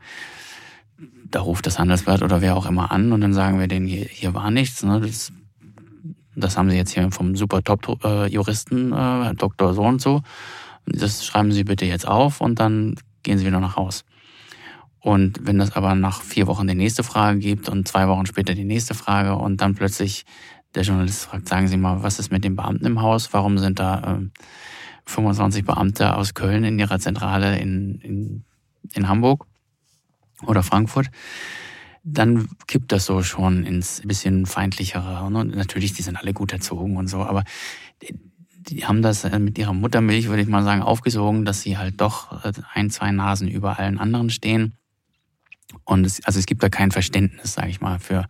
da 1.30 1.40
ruft 1.40 1.66
das 1.66 1.78
Handelsblatt 1.78 2.22
oder 2.22 2.40
wer 2.40 2.56
auch 2.56 2.66
immer 2.66 2.92
an 2.92 3.12
und 3.12 3.20
dann 3.20 3.34
sagen 3.34 3.58
wir 3.58 3.68
denen, 3.68 3.86
hier, 3.86 4.04
hier 4.04 4.34
war 4.34 4.50
nichts. 4.50 4.82
Ne? 4.82 5.00
Das, 5.00 5.32
das 6.36 6.56
haben 6.56 6.70
sie 6.70 6.76
jetzt 6.76 6.92
hier 6.92 7.10
vom 7.10 7.36
super 7.36 7.62
Top-Juristen, 7.62 8.92
äh, 8.92 9.34
Dr. 9.34 9.74
So 9.74 9.82
und 9.82 10.00
so 10.00 10.22
das 10.86 11.24
schreiben 11.24 11.52
Sie 11.52 11.64
bitte 11.64 11.84
jetzt 11.84 12.06
auf 12.06 12.40
und 12.40 12.58
dann 12.60 12.96
gehen 13.22 13.38
Sie 13.38 13.46
wieder 13.46 13.60
nach 13.60 13.76
Haus. 13.76 14.04
Und 15.00 15.40
wenn 15.42 15.58
das 15.58 15.72
aber 15.72 15.94
nach 15.94 16.22
vier 16.22 16.46
Wochen 16.46 16.68
die 16.68 16.74
nächste 16.74 17.02
Frage 17.02 17.40
gibt 17.40 17.68
und 17.68 17.88
zwei 17.88 18.06
Wochen 18.06 18.26
später 18.26 18.54
die 18.54 18.64
nächste 18.64 18.94
Frage 18.94 19.34
und 19.34 19.60
dann 19.60 19.74
plötzlich 19.74 20.24
der 20.74 20.84
Journalist 20.84 21.24
fragt, 21.24 21.48
sagen 21.48 21.66
Sie 21.66 21.76
mal, 21.76 22.02
was 22.02 22.18
ist 22.18 22.30
mit 22.30 22.44
den 22.44 22.54
Beamten 22.54 22.86
im 22.86 23.02
Haus? 23.02 23.32
Warum 23.32 23.58
sind 23.58 23.78
da 23.80 24.20
äh, 24.20 24.40
25 25.06 25.64
Beamte 25.64 26.14
aus 26.16 26.34
Köln 26.34 26.62
in 26.64 26.78
ihrer 26.78 27.00
Zentrale 27.00 27.58
in, 27.58 27.96
in, 27.96 28.44
in 28.94 29.08
Hamburg 29.08 29.46
oder 30.46 30.62
Frankfurt? 30.62 31.10
Dann 32.04 32.48
kippt 32.68 32.92
das 32.92 33.04
so 33.04 33.22
schon 33.22 33.64
ins 33.64 34.02
bisschen 34.04 34.46
feindlichere. 34.46 35.24
Und 35.24 35.54
natürlich, 35.54 35.92
die 35.94 36.02
sind 36.02 36.16
alle 36.16 36.32
gut 36.32 36.52
erzogen 36.52 36.96
und 36.96 37.08
so, 37.08 37.18
aber 37.18 37.44
die 38.68 38.86
haben 38.86 39.02
das 39.02 39.24
äh, 39.24 39.38
mit 39.38 39.58
ihrer 39.58 39.72
Muttermilch, 39.72 40.28
würde 40.28 40.42
ich 40.42 40.48
mal 40.48 40.62
sagen, 40.62 40.82
aufgesogen, 40.82 41.44
dass 41.44 41.62
sie 41.62 41.78
halt 41.78 42.00
doch 42.00 42.44
äh, 42.44 42.52
ein, 42.72 42.90
zwei 42.90 43.10
Nasen 43.10 43.48
über 43.48 43.78
allen 43.78 43.98
anderen 43.98 44.30
stehen. 44.30 44.76
Und 45.84 46.04
es, 46.04 46.24
also 46.24 46.38
es 46.38 46.46
gibt 46.46 46.62
da 46.62 46.68
kein 46.68 46.90
Verständnis, 46.90 47.54
sage 47.54 47.70
ich 47.70 47.80
mal, 47.80 47.98
für 47.98 48.26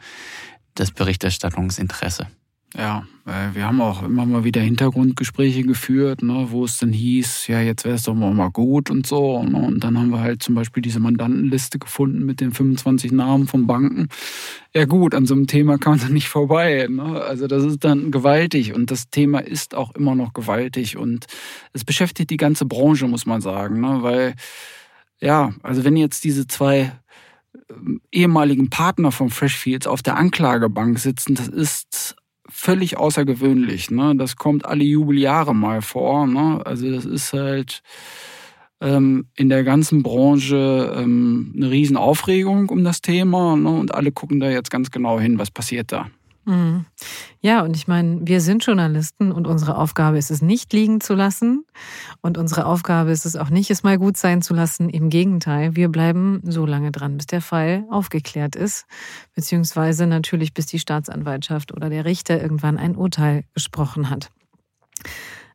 das 0.74 0.91
Berichterstattungsinteresse. 0.91 2.28
Ja, 2.76 3.04
wir 3.52 3.66
haben 3.66 3.82
auch 3.82 4.02
immer 4.02 4.24
mal 4.24 4.44
wieder 4.44 4.62
Hintergrundgespräche 4.62 5.62
geführt, 5.62 6.22
ne, 6.22 6.46
wo 6.48 6.64
es 6.64 6.78
dann 6.78 6.92
hieß, 6.92 7.46
ja, 7.48 7.60
jetzt 7.60 7.84
wäre 7.84 7.96
es 7.96 8.04
doch 8.04 8.14
mal 8.14 8.50
gut 8.50 8.90
und 8.90 9.06
so. 9.06 9.42
Ne, 9.42 9.58
und 9.58 9.84
dann 9.84 9.98
haben 9.98 10.08
wir 10.08 10.20
halt 10.20 10.42
zum 10.42 10.54
Beispiel 10.54 10.82
diese 10.82 10.98
Mandantenliste 10.98 11.78
gefunden 11.78 12.24
mit 12.24 12.40
den 12.40 12.52
25 12.52 13.12
Namen 13.12 13.46
von 13.46 13.66
Banken. 13.66 14.08
Ja 14.74 14.86
gut, 14.86 15.14
an 15.14 15.26
so 15.26 15.34
einem 15.34 15.46
Thema 15.46 15.76
kann 15.76 15.92
man 15.92 16.00
dann 16.00 16.14
nicht 16.14 16.28
vorbei. 16.28 16.86
Ne? 16.90 17.20
Also 17.20 17.46
das 17.46 17.62
ist 17.62 17.84
dann 17.84 18.10
gewaltig 18.10 18.74
und 18.74 18.90
das 18.90 19.10
Thema 19.10 19.40
ist 19.40 19.74
auch 19.74 19.94
immer 19.94 20.14
noch 20.14 20.32
gewaltig 20.32 20.96
und 20.96 21.26
es 21.74 21.84
beschäftigt 21.84 22.30
die 22.30 22.38
ganze 22.38 22.64
Branche, 22.64 23.06
muss 23.06 23.26
man 23.26 23.42
sagen. 23.42 23.82
Ne? 23.82 23.98
Weil, 24.02 24.34
ja, 25.20 25.52
also 25.62 25.84
wenn 25.84 25.96
jetzt 25.96 26.24
diese 26.24 26.46
zwei 26.46 26.90
ähm, 27.70 28.00
ehemaligen 28.10 28.70
Partner 28.70 29.12
von 29.12 29.28
Freshfields 29.28 29.86
auf 29.86 30.02
der 30.02 30.16
Anklagebank 30.16 30.98
sitzen, 30.98 31.34
das 31.34 31.48
ist 31.48 32.16
völlig 32.62 32.96
außergewöhnlich. 32.96 33.90
Ne? 33.90 34.14
Das 34.16 34.36
kommt 34.36 34.66
alle 34.66 34.84
Jubeljahre 34.84 35.52
mal 35.52 35.82
vor. 35.82 36.28
Ne? 36.28 36.64
Also 36.64 36.92
das 36.92 37.04
ist 37.04 37.32
halt 37.32 37.82
ähm, 38.80 39.26
in 39.34 39.48
der 39.48 39.64
ganzen 39.64 40.04
Branche 40.04 40.94
ähm, 40.96 41.52
eine 41.56 41.72
Riesenaufregung 41.72 42.68
um 42.68 42.84
das 42.84 43.00
Thema. 43.00 43.56
Ne? 43.56 43.68
Und 43.68 43.92
alle 43.92 44.12
gucken 44.12 44.38
da 44.38 44.48
jetzt 44.48 44.70
ganz 44.70 44.92
genau 44.92 45.18
hin, 45.18 45.40
was 45.40 45.50
passiert 45.50 45.90
da. 45.90 46.06
Mhm. 46.45 46.86
Ja, 47.40 47.62
und 47.62 47.76
ich 47.76 47.86
meine, 47.86 48.20
wir 48.22 48.40
sind 48.40 48.64
Journalisten 48.64 49.32
und 49.32 49.47
unsere 49.47 49.76
Aufgabe 49.76 50.18
ist 50.18 50.30
es 50.30 50.43
nicht 50.43 50.72
liegen 50.72 51.01
zu 51.01 51.14
lassen. 51.14 51.64
Und 52.20 52.38
unsere 52.38 52.66
Aufgabe 52.66 53.11
ist 53.11 53.26
es 53.26 53.36
auch 53.36 53.51
nicht, 53.51 53.70
es 53.70 53.82
mal 53.82 53.99
gut 53.99 54.16
sein 54.16 54.43
zu 54.43 54.55
lassen. 54.55 54.88
Im 54.88 55.09
Gegenteil, 55.09 55.76
wir 55.76 55.88
bleiben 55.88 56.40
so 56.45 56.66
lange 56.66 56.90
dran, 56.90 57.16
bis 57.16 57.26
der 57.26 57.40
Fall 57.40 57.84
aufgeklärt 57.90 58.57
ist. 58.57 58.86
Beziehungsweise 59.34 60.07
natürlich, 60.07 60.55
bis 60.55 60.66
die 60.66 60.78
Staatsanwaltschaft 60.78 61.72
oder 61.72 61.90
der 61.90 62.05
Richter 62.05 62.40
irgendwann 62.40 62.76
ein 62.76 62.97
Urteil 62.97 63.45
gesprochen 63.55 64.11
hat. 64.11 64.30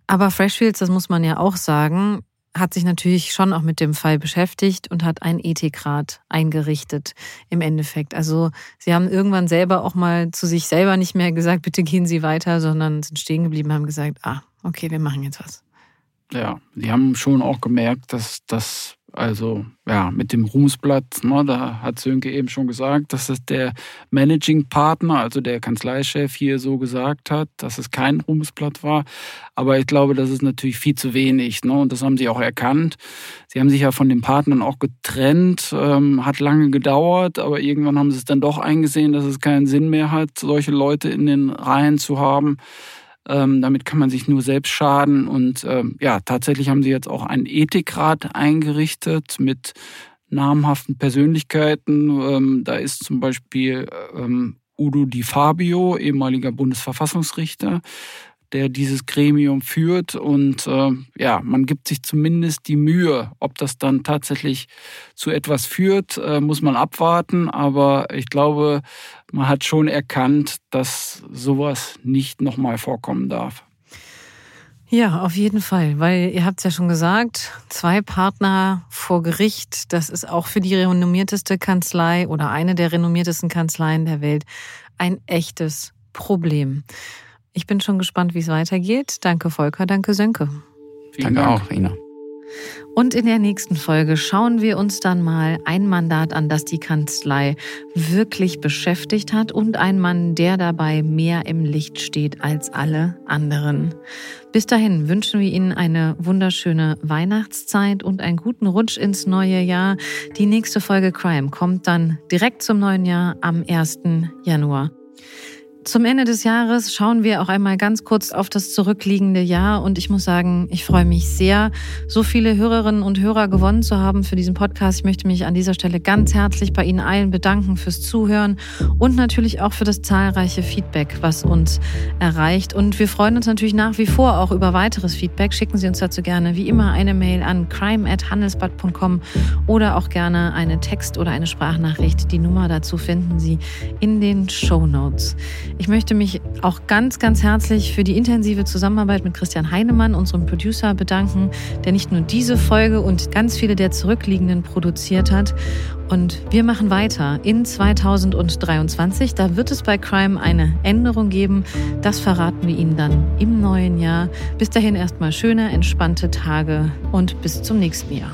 Aber 0.07 0.31
Freshfields, 0.31 0.79
das 0.79 0.89
muss 0.89 1.09
man 1.09 1.23
ja 1.23 1.37
auch 1.37 1.57
sagen, 1.57 2.21
hat 2.59 2.73
sich 2.73 2.83
natürlich 2.83 3.33
schon 3.33 3.53
auch 3.53 3.61
mit 3.61 3.79
dem 3.79 3.93
Fall 3.93 4.19
beschäftigt 4.19 4.89
und 4.89 5.03
hat 5.03 5.21
einen 5.23 5.39
Ethikrat 5.39 6.21
eingerichtet 6.29 7.13
im 7.49 7.61
Endeffekt. 7.61 8.13
Also 8.13 8.51
sie 8.79 8.93
haben 8.93 9.07
irgendwann 9.07 9.47
selber 9.47 9.83
auch 9.83 9.95
mal 9.95 10.31
zu 10.31 10.47
sich 10.47 10.67
selber 10.67 10.97
nicht 10.97 11.15
mehr 11.15 11.31
gesagt, 11.31 11.61
bitte 11.61 11.83
gehen 11.83 12.05
Sie 12.05 12.23
weiter, 12.23 12.61
sondern 12.61 13.03
sind 13.03 13.19
stehen 13.19 13.43
geblieben, 13.43 13.73
haben 13.73 13.85
gesagt, 13.85 14.19
ah, 14.23 14.41
okay, 14.63 14.91
wir 14.91 14.99
machen 14.99 15.23
jetzt 15.23 15.39
was. 15.39 15.63
Ja, 16.31 16.59
die 16.75 16.91
haben 16.91 17.15
schon 17.15 17.41
auch 17.41 17.61
gemerkt, 17.61 18.11
dass 18.11 18.45
das 18.47 18.96
also 19.13 19.65
ja, 19.87 20.11
mit 20.11 20.33
dem 20.33 20.45
Ruhmesblatt, 20.45 21.23
ne, 21.23 21.45
da 21.45 21.81
hat 21.81 21.99
Sönke 21.99 22.29
eben 22.29 22.49
schon 22.49 22.67
gesagt, 22.67 23.13
dass 23.13 23.29
es 23.29 23.43
der 23.45 23.73
Managing 24.11 24.67
Partner, 24.67 25.19
also 25.19 25.39
der 25.39 25.61
Kanzleichef 25.61 26.35
hier 26.35 26.59
so 26.59 26.77
gesagt 26.77 27.31
hat, 27.31 27.47
dass 27.57 27.77
es 27.77 27.89
kein 27.89 28.19
Ruhmesblatt 28.21 28.83
war. 28.83 29.05
Aber 29.55 29.79
ich 29.79 29.87
glaube, 29.87 30.13
das 30.13 30.29
ist 30.29 30.41
natürlich 30.41 30.77
viel 30.77 30.95
zu 30.95 31.13
wenig. 31.13 31.63
Ne, 31.63 31.73
und 31.73 31.91
das 31.91 32.03
haben 32.03 32.17
sie 32.17 32.27
auch 32.27 32.41
erkannt. 32.41 32.97
Sie 33.47 33.59
haben 33.59 33.69
sich 33.69 33.81
ja 33.81 33.91
von 33.91 34.09
den 34.09 34.21
Partnern 34.21 34.61
auch 34.61 34.77
getrennt, 34.77 35.73
ähm, 35.73 36.25
hat 36.25 36.39
lange 36.39 36.69
gedauert, 36.69 37.39
aber 37.39 37.61
irgendwann 37.61 37.97
haben 37.97 38.11
sie 38.11 38.17
es 38.17 38.25
dann 38.25 38.41
doch 38.41 38.57
eingesehen, 38.57 39.13
dass 39.13 39.23
es 39.23 39.39
keinen 39.39 39.67
Sinn 39.67 39.89
mehr 39.89 40.11
hat, 40.11 40.37
solche 40.37 40.71
Leute 40.71 41.09
in 41.09 41.25
den 41.25 41.49
Reihen 41.49 41.97
zu 41.97 42.19
haben. 42.19 42.57
Ähm, 43.27 43.61
damit 43.61 43.85
kann 43.85 43.99
man 43.99 44.09
sich 44.09 44.27
nur 44.27 44.41
selbst 44.41 44.69
schaden. 44.69 45.27
Und 45.27 45.65
ähm, 45.67 45.97
ja, 45.99 46.19
tatsächlich 46.19 46.69
haben 46.69 46.83
sie 46.83 46.89
jetzt 46.89 47.09
auch 47.09 47.25
einen 47.25 47.45
Ethikrat 47.45 48.35
eingerichtet 48.35 49.35
mit 49.39 49.73
namhaften 50.29 50.97
Persönlichkeiten. 50.97 52.09
Ähm, 52.09 52.63
da 52.63 52.75
ist 52.75 53.03
zum 53.03 53.19
Beispiel 53.19 53.87
ähm, 54.15 54.57
Udo 54.77 55.05
Di 55.05 55.23
Fabio, 55.23 55.97
ehemaliger 55.97 56.51
Bundesverfassungsrichter, 56.51 57.81
der 58.53 58.69
dieses 58.69 59.05
Gremium 59.05 59.61
führt. 59.61 60.15
Und 60.15 60.67
äh, 60.67 60.91
ja, 61.17 61.41
man 61.43 61.65
gibt 61.65 61.87
sich 61.87 62.01
zumindest 62.01 62.67
die 62.67 62.75
Mühe. 62.75 63.31
Ob 63.39 63.57
das 63.57 63.77
dann 63.77 64.03
tatsächlich 64.03 64.67
zu 65.15 65.31
etwas 65.31 65.65
führt, 65.65 66.17
äh, 66.17 66.41
muss 66.41 66.61
man 66.61 66.75
abwarten. 66.75 67.49
Aber 67.49 68.13
ich 68.13 68.27
glaube, 68.27 68.81
man 69.31 69.47
hat 69.47 69.63
schon 69.63 69.87
erkannt, 69.87 70.57
dass 70.69 71.23
sowas 71.31 71.99
nicht 72.03 72.41
nochmal 72.41 72.77
vorkommen 72.77 73.29
darf. 73.29 73.63
Ja, 74.89 75.19
auf 75.21 75.35
jeden 75.35 75.59
Fall, 75.59 75.99
weil 75.99 76.31
ihr 76.33 76.45
habt 76.45 76.59
es 76.59 76.63
ja 76.63 76.71
schon 76.71 76.87
gesagt, 76.87 77.51
zwei 77.67 78.01
Partner 78.01 78.85
vor 78.89 79.21
Gericht, 79.21 79.91
das 79.91 80.09
ist 80.09 80.29
auch 80.29 80.47
für 80.47 80.61
die 80.61 80.75
renommierteste 80.75 81.57
Kanzlei 81.57 82.25
oder 82.25 82.49
eine 82.51 82.73
der 82.73 82.93
renommiertesten 82.93 83.49
Kanzleien 83.49 84.05
der 84.05 84.21
Welt 84.21 84.45
ein 84.97 85.19
echtes 85.25 85.91
Problem. 86.13 86.85
Ich 87.57 87.65
bin 87.65 87.81
schon 87.81 87.97
gespannt, 87.97 88.35
wie 88.35 88.39
es 88.39 88.49
weitergeht. 88.49 89.17
Danke, 89.21 89.49
Volker. 89.49 89.87
Danke, 89.87 90.13
Sönke. 90.13 90.47
Vielen 91.11 91.33
Danke 91.33 91.49
Dank. 91.49 91.63
auch, 91.63 91.71
Ina. 91.71 91.91
Und 92.93 93.15
in 93.15 93.25
der 93.25 93.39
nächsten 93.39 93.75
Folge 93.75 94.15
schauen 94.15 94.61
wir 94.61 94.77
uns 94.77 94.99
dann 94.99 95.23
mal 95.23 95.57
ein 95.65 95.87
Mandat 95.87 96.33
an, 96.33 96.49
das 96.49 96.65
die 96.65 96.77
Kanzlei 96.77 97.55
wirklich 97.95 98.61
beschäftigt 98.61 99.33
hat 99.33 99.51
und 99.51 99.75
ein 99.75 99.99
Mann, 99.99 100.35
der 100.35 100.57
dabei 100.57 101.01
mehr 101.01 101.47
im 101.47 101.65
Licht 101.65 101.99
steht 101.99 102.43
als 102.43 102.71
alle 102.71 103.17
anderen. 103.25 103.95
Bis 104.51 104.67
dahin 104.67 105.09
wünschen 105.09 105.39
wir 105.39 105.49
Ihnen 105.49 105.71
eine 105.71 106.15
wunderschöne 106.19 106.99
Weihnachtszeit 107.01 108.03
und 108.03 108.21
einen 108.21 108.37
guten 108.37 108.67
Rutsch 108.67 108.99
ins 108.99 109.25
neue 109.25 109.61
Jahr. 109.61 109.97
Die 110.37 110.45
nächste 110.45 110.79
Folge 110.79 111.11
Crime 111.11 111.49
kommt 111.49 111.87
dann 111.87 112.19
direkt 112.31 112.61
zum 112.61 112.77
neuen 112.77 113.07
Jahr 113.07 113.35
am 113.41 113.65
1. 113.67 113.99
Januar. 114.43 114.91
Zum 115.87 116.03
Ende 116.03 116.25
des 116.25 116.43
Jahres 116.43 116.93
schauen 116.93 117.23
wir 117.23 117.41
auch 117.41 117.47
einmal 117.47 117.77
ganz 117.77 118.03
kurz 118.03 118.33
auf 118.33 118.49
das 118.49 118.73
zurückliegende 118.73 119.39
Jahr 119.39 119.81
und 119.81 119.97
ich 119.97 120.09
muss 120.09 120.25
sagen, 120.25 120.67
ich 120.69 120.83
freue 120.83 121.05
mich 121.05 121.29
sehr, 121.29 121.71
so 122.09 122.23
viele 122.23 122.57
Hörerinnen 122.57 123.03
und 123.03 123.21
Hörer 123.21 123.47
gewonnen 123.47 123.83
zu 123.83 123.95
haben 123.95 124.25
für 124.25 124.35
diesen 124.35 124.53
Podcast. 124.53 124.99
Ich 124.99 125.05
möchte 125.05 125.27
mich 125.27 125.45
an 125.45 125.53
dieser 125.53 125.73
Stelle 125.73 126.01
ganz 126.01 126.33
herzlich 126.33 126.73
bei 126.73 126.83
Ihnen 126.83 126.99
allen 126.99 127.31
bedanken 127.31 127.77
fürs 127.77 128.01
Zuhören 128.01 128.57
und 128.99 129.15
natürlich 129.15 129.61
auch 129.61 129.71
für 129.71 129.85
das 129.85 130.01
zahlreiche 130.01 130.61
Feedback, 130.61 131.19
was 131.21 131.45
uns 131.45 131.79
erreicht. 132.19 132.73
Und 132.73 132.99
wir 132.99 133.07
freuen 133.07 133.37
uns 133.37 133.47
natürlich 133.47 133.73
nach 133.73 133.97
wie 133.97 134.07
vor 134.07 134.39
auch 134.39 134.51
über 134.51 134.73
weiteres 134.73 135.15
Feedback. 135.15 135.53
Schicken 135.53 135.77
Sie 135.77 135.87
uns 135.87 135.99
dazu 135.99 136.21
gerne 136.21 136.57
wie 136.57 136.67
immer 136.67 136.91
eine 136.91 137.13
Mail 137.13 137.41
an 137.43 137.69
crime@handelsblatt.com 137.69 139.21
oder 139.67 139.95
auch 139.95 140.09
gerne 140.09 140.53
eine 140.53 140.81
Text- 140.81 141.17
oder 141.17 141.31
eine 141.31 141.47
Sprachnachricht. 141.47 142.29
Die 142.33 142.39
Nummer 142.39 142.67
dazu 142.67 142.97
finden 142.97 143.39
Sie 143.39 143.57
in 144.01 144.19
den 144.19 144.49
Show 144.49 144.85
Notes. 144.85 145.37
Ich 145.79 145.87
möchte 145.87 146.15
mich 146.15 146.41
auch 146.63 146.81
ganz, 146.87 147.19
ganz 147.19 147.43
herzlich 147.43 147.93
für 147.93 148.03
die 148.03 148.17
intensive 148.17 148.65
Zusammenarbeit 148.65 149.23
mit 149.23 149.35
Christian 149.35 149.69
Heinemann, 149.69 150.15
unserem 150.15 150.45
Producer, 150.45 150.95
bedanken, 150.95 151.51
der 151.85 151.91
nicht 151.91 152.11
nur 152.11 152.21
diese 152.21 152.57
Folge 152.57 153.01
und 153.01 153.31
ganz 153.31 153.57
viele 153.57 153.75
der 153.75 153.91
zurückliegenden 153.91 154.63
produziert 154.63 155.31
hat. 155.31 155.53
Und 156.09 156.41
wir 156.51 156.63
machen 156.63 156.89
weiter 156.89 157.39
in 157.43 157.63
2023. 157.63 159.35
Da 159.35 159.55
wird 159.55 159.69
es 159.69 159.83
bei 159.83 159.97
Crime 159.97 160.41
eine 160.41 160.73
Änderung 160.83 161.29
geben. 161.29 161.63
Das 162.01 162.19
verraten 162.19 162.67
wir 162.67 162.75
Ihnen 162.75 162.97
dann 162.97 163.23
im 163.37 163.61
neuen 163.61 163.99
Jahr. 163.99 164.29
Bis 164.57 164.69
dahin 164.69 164.95
erstmal 164.95 165.31
schöne, 165.31 165.71
entspannte 165.71 166.31
Tage 166.31 166.91
und 167.11 167.39
bis 167.41 167.61
zum 167.61 167.77
nächsten 167.77 168.15
Jahr. 168.15 168.31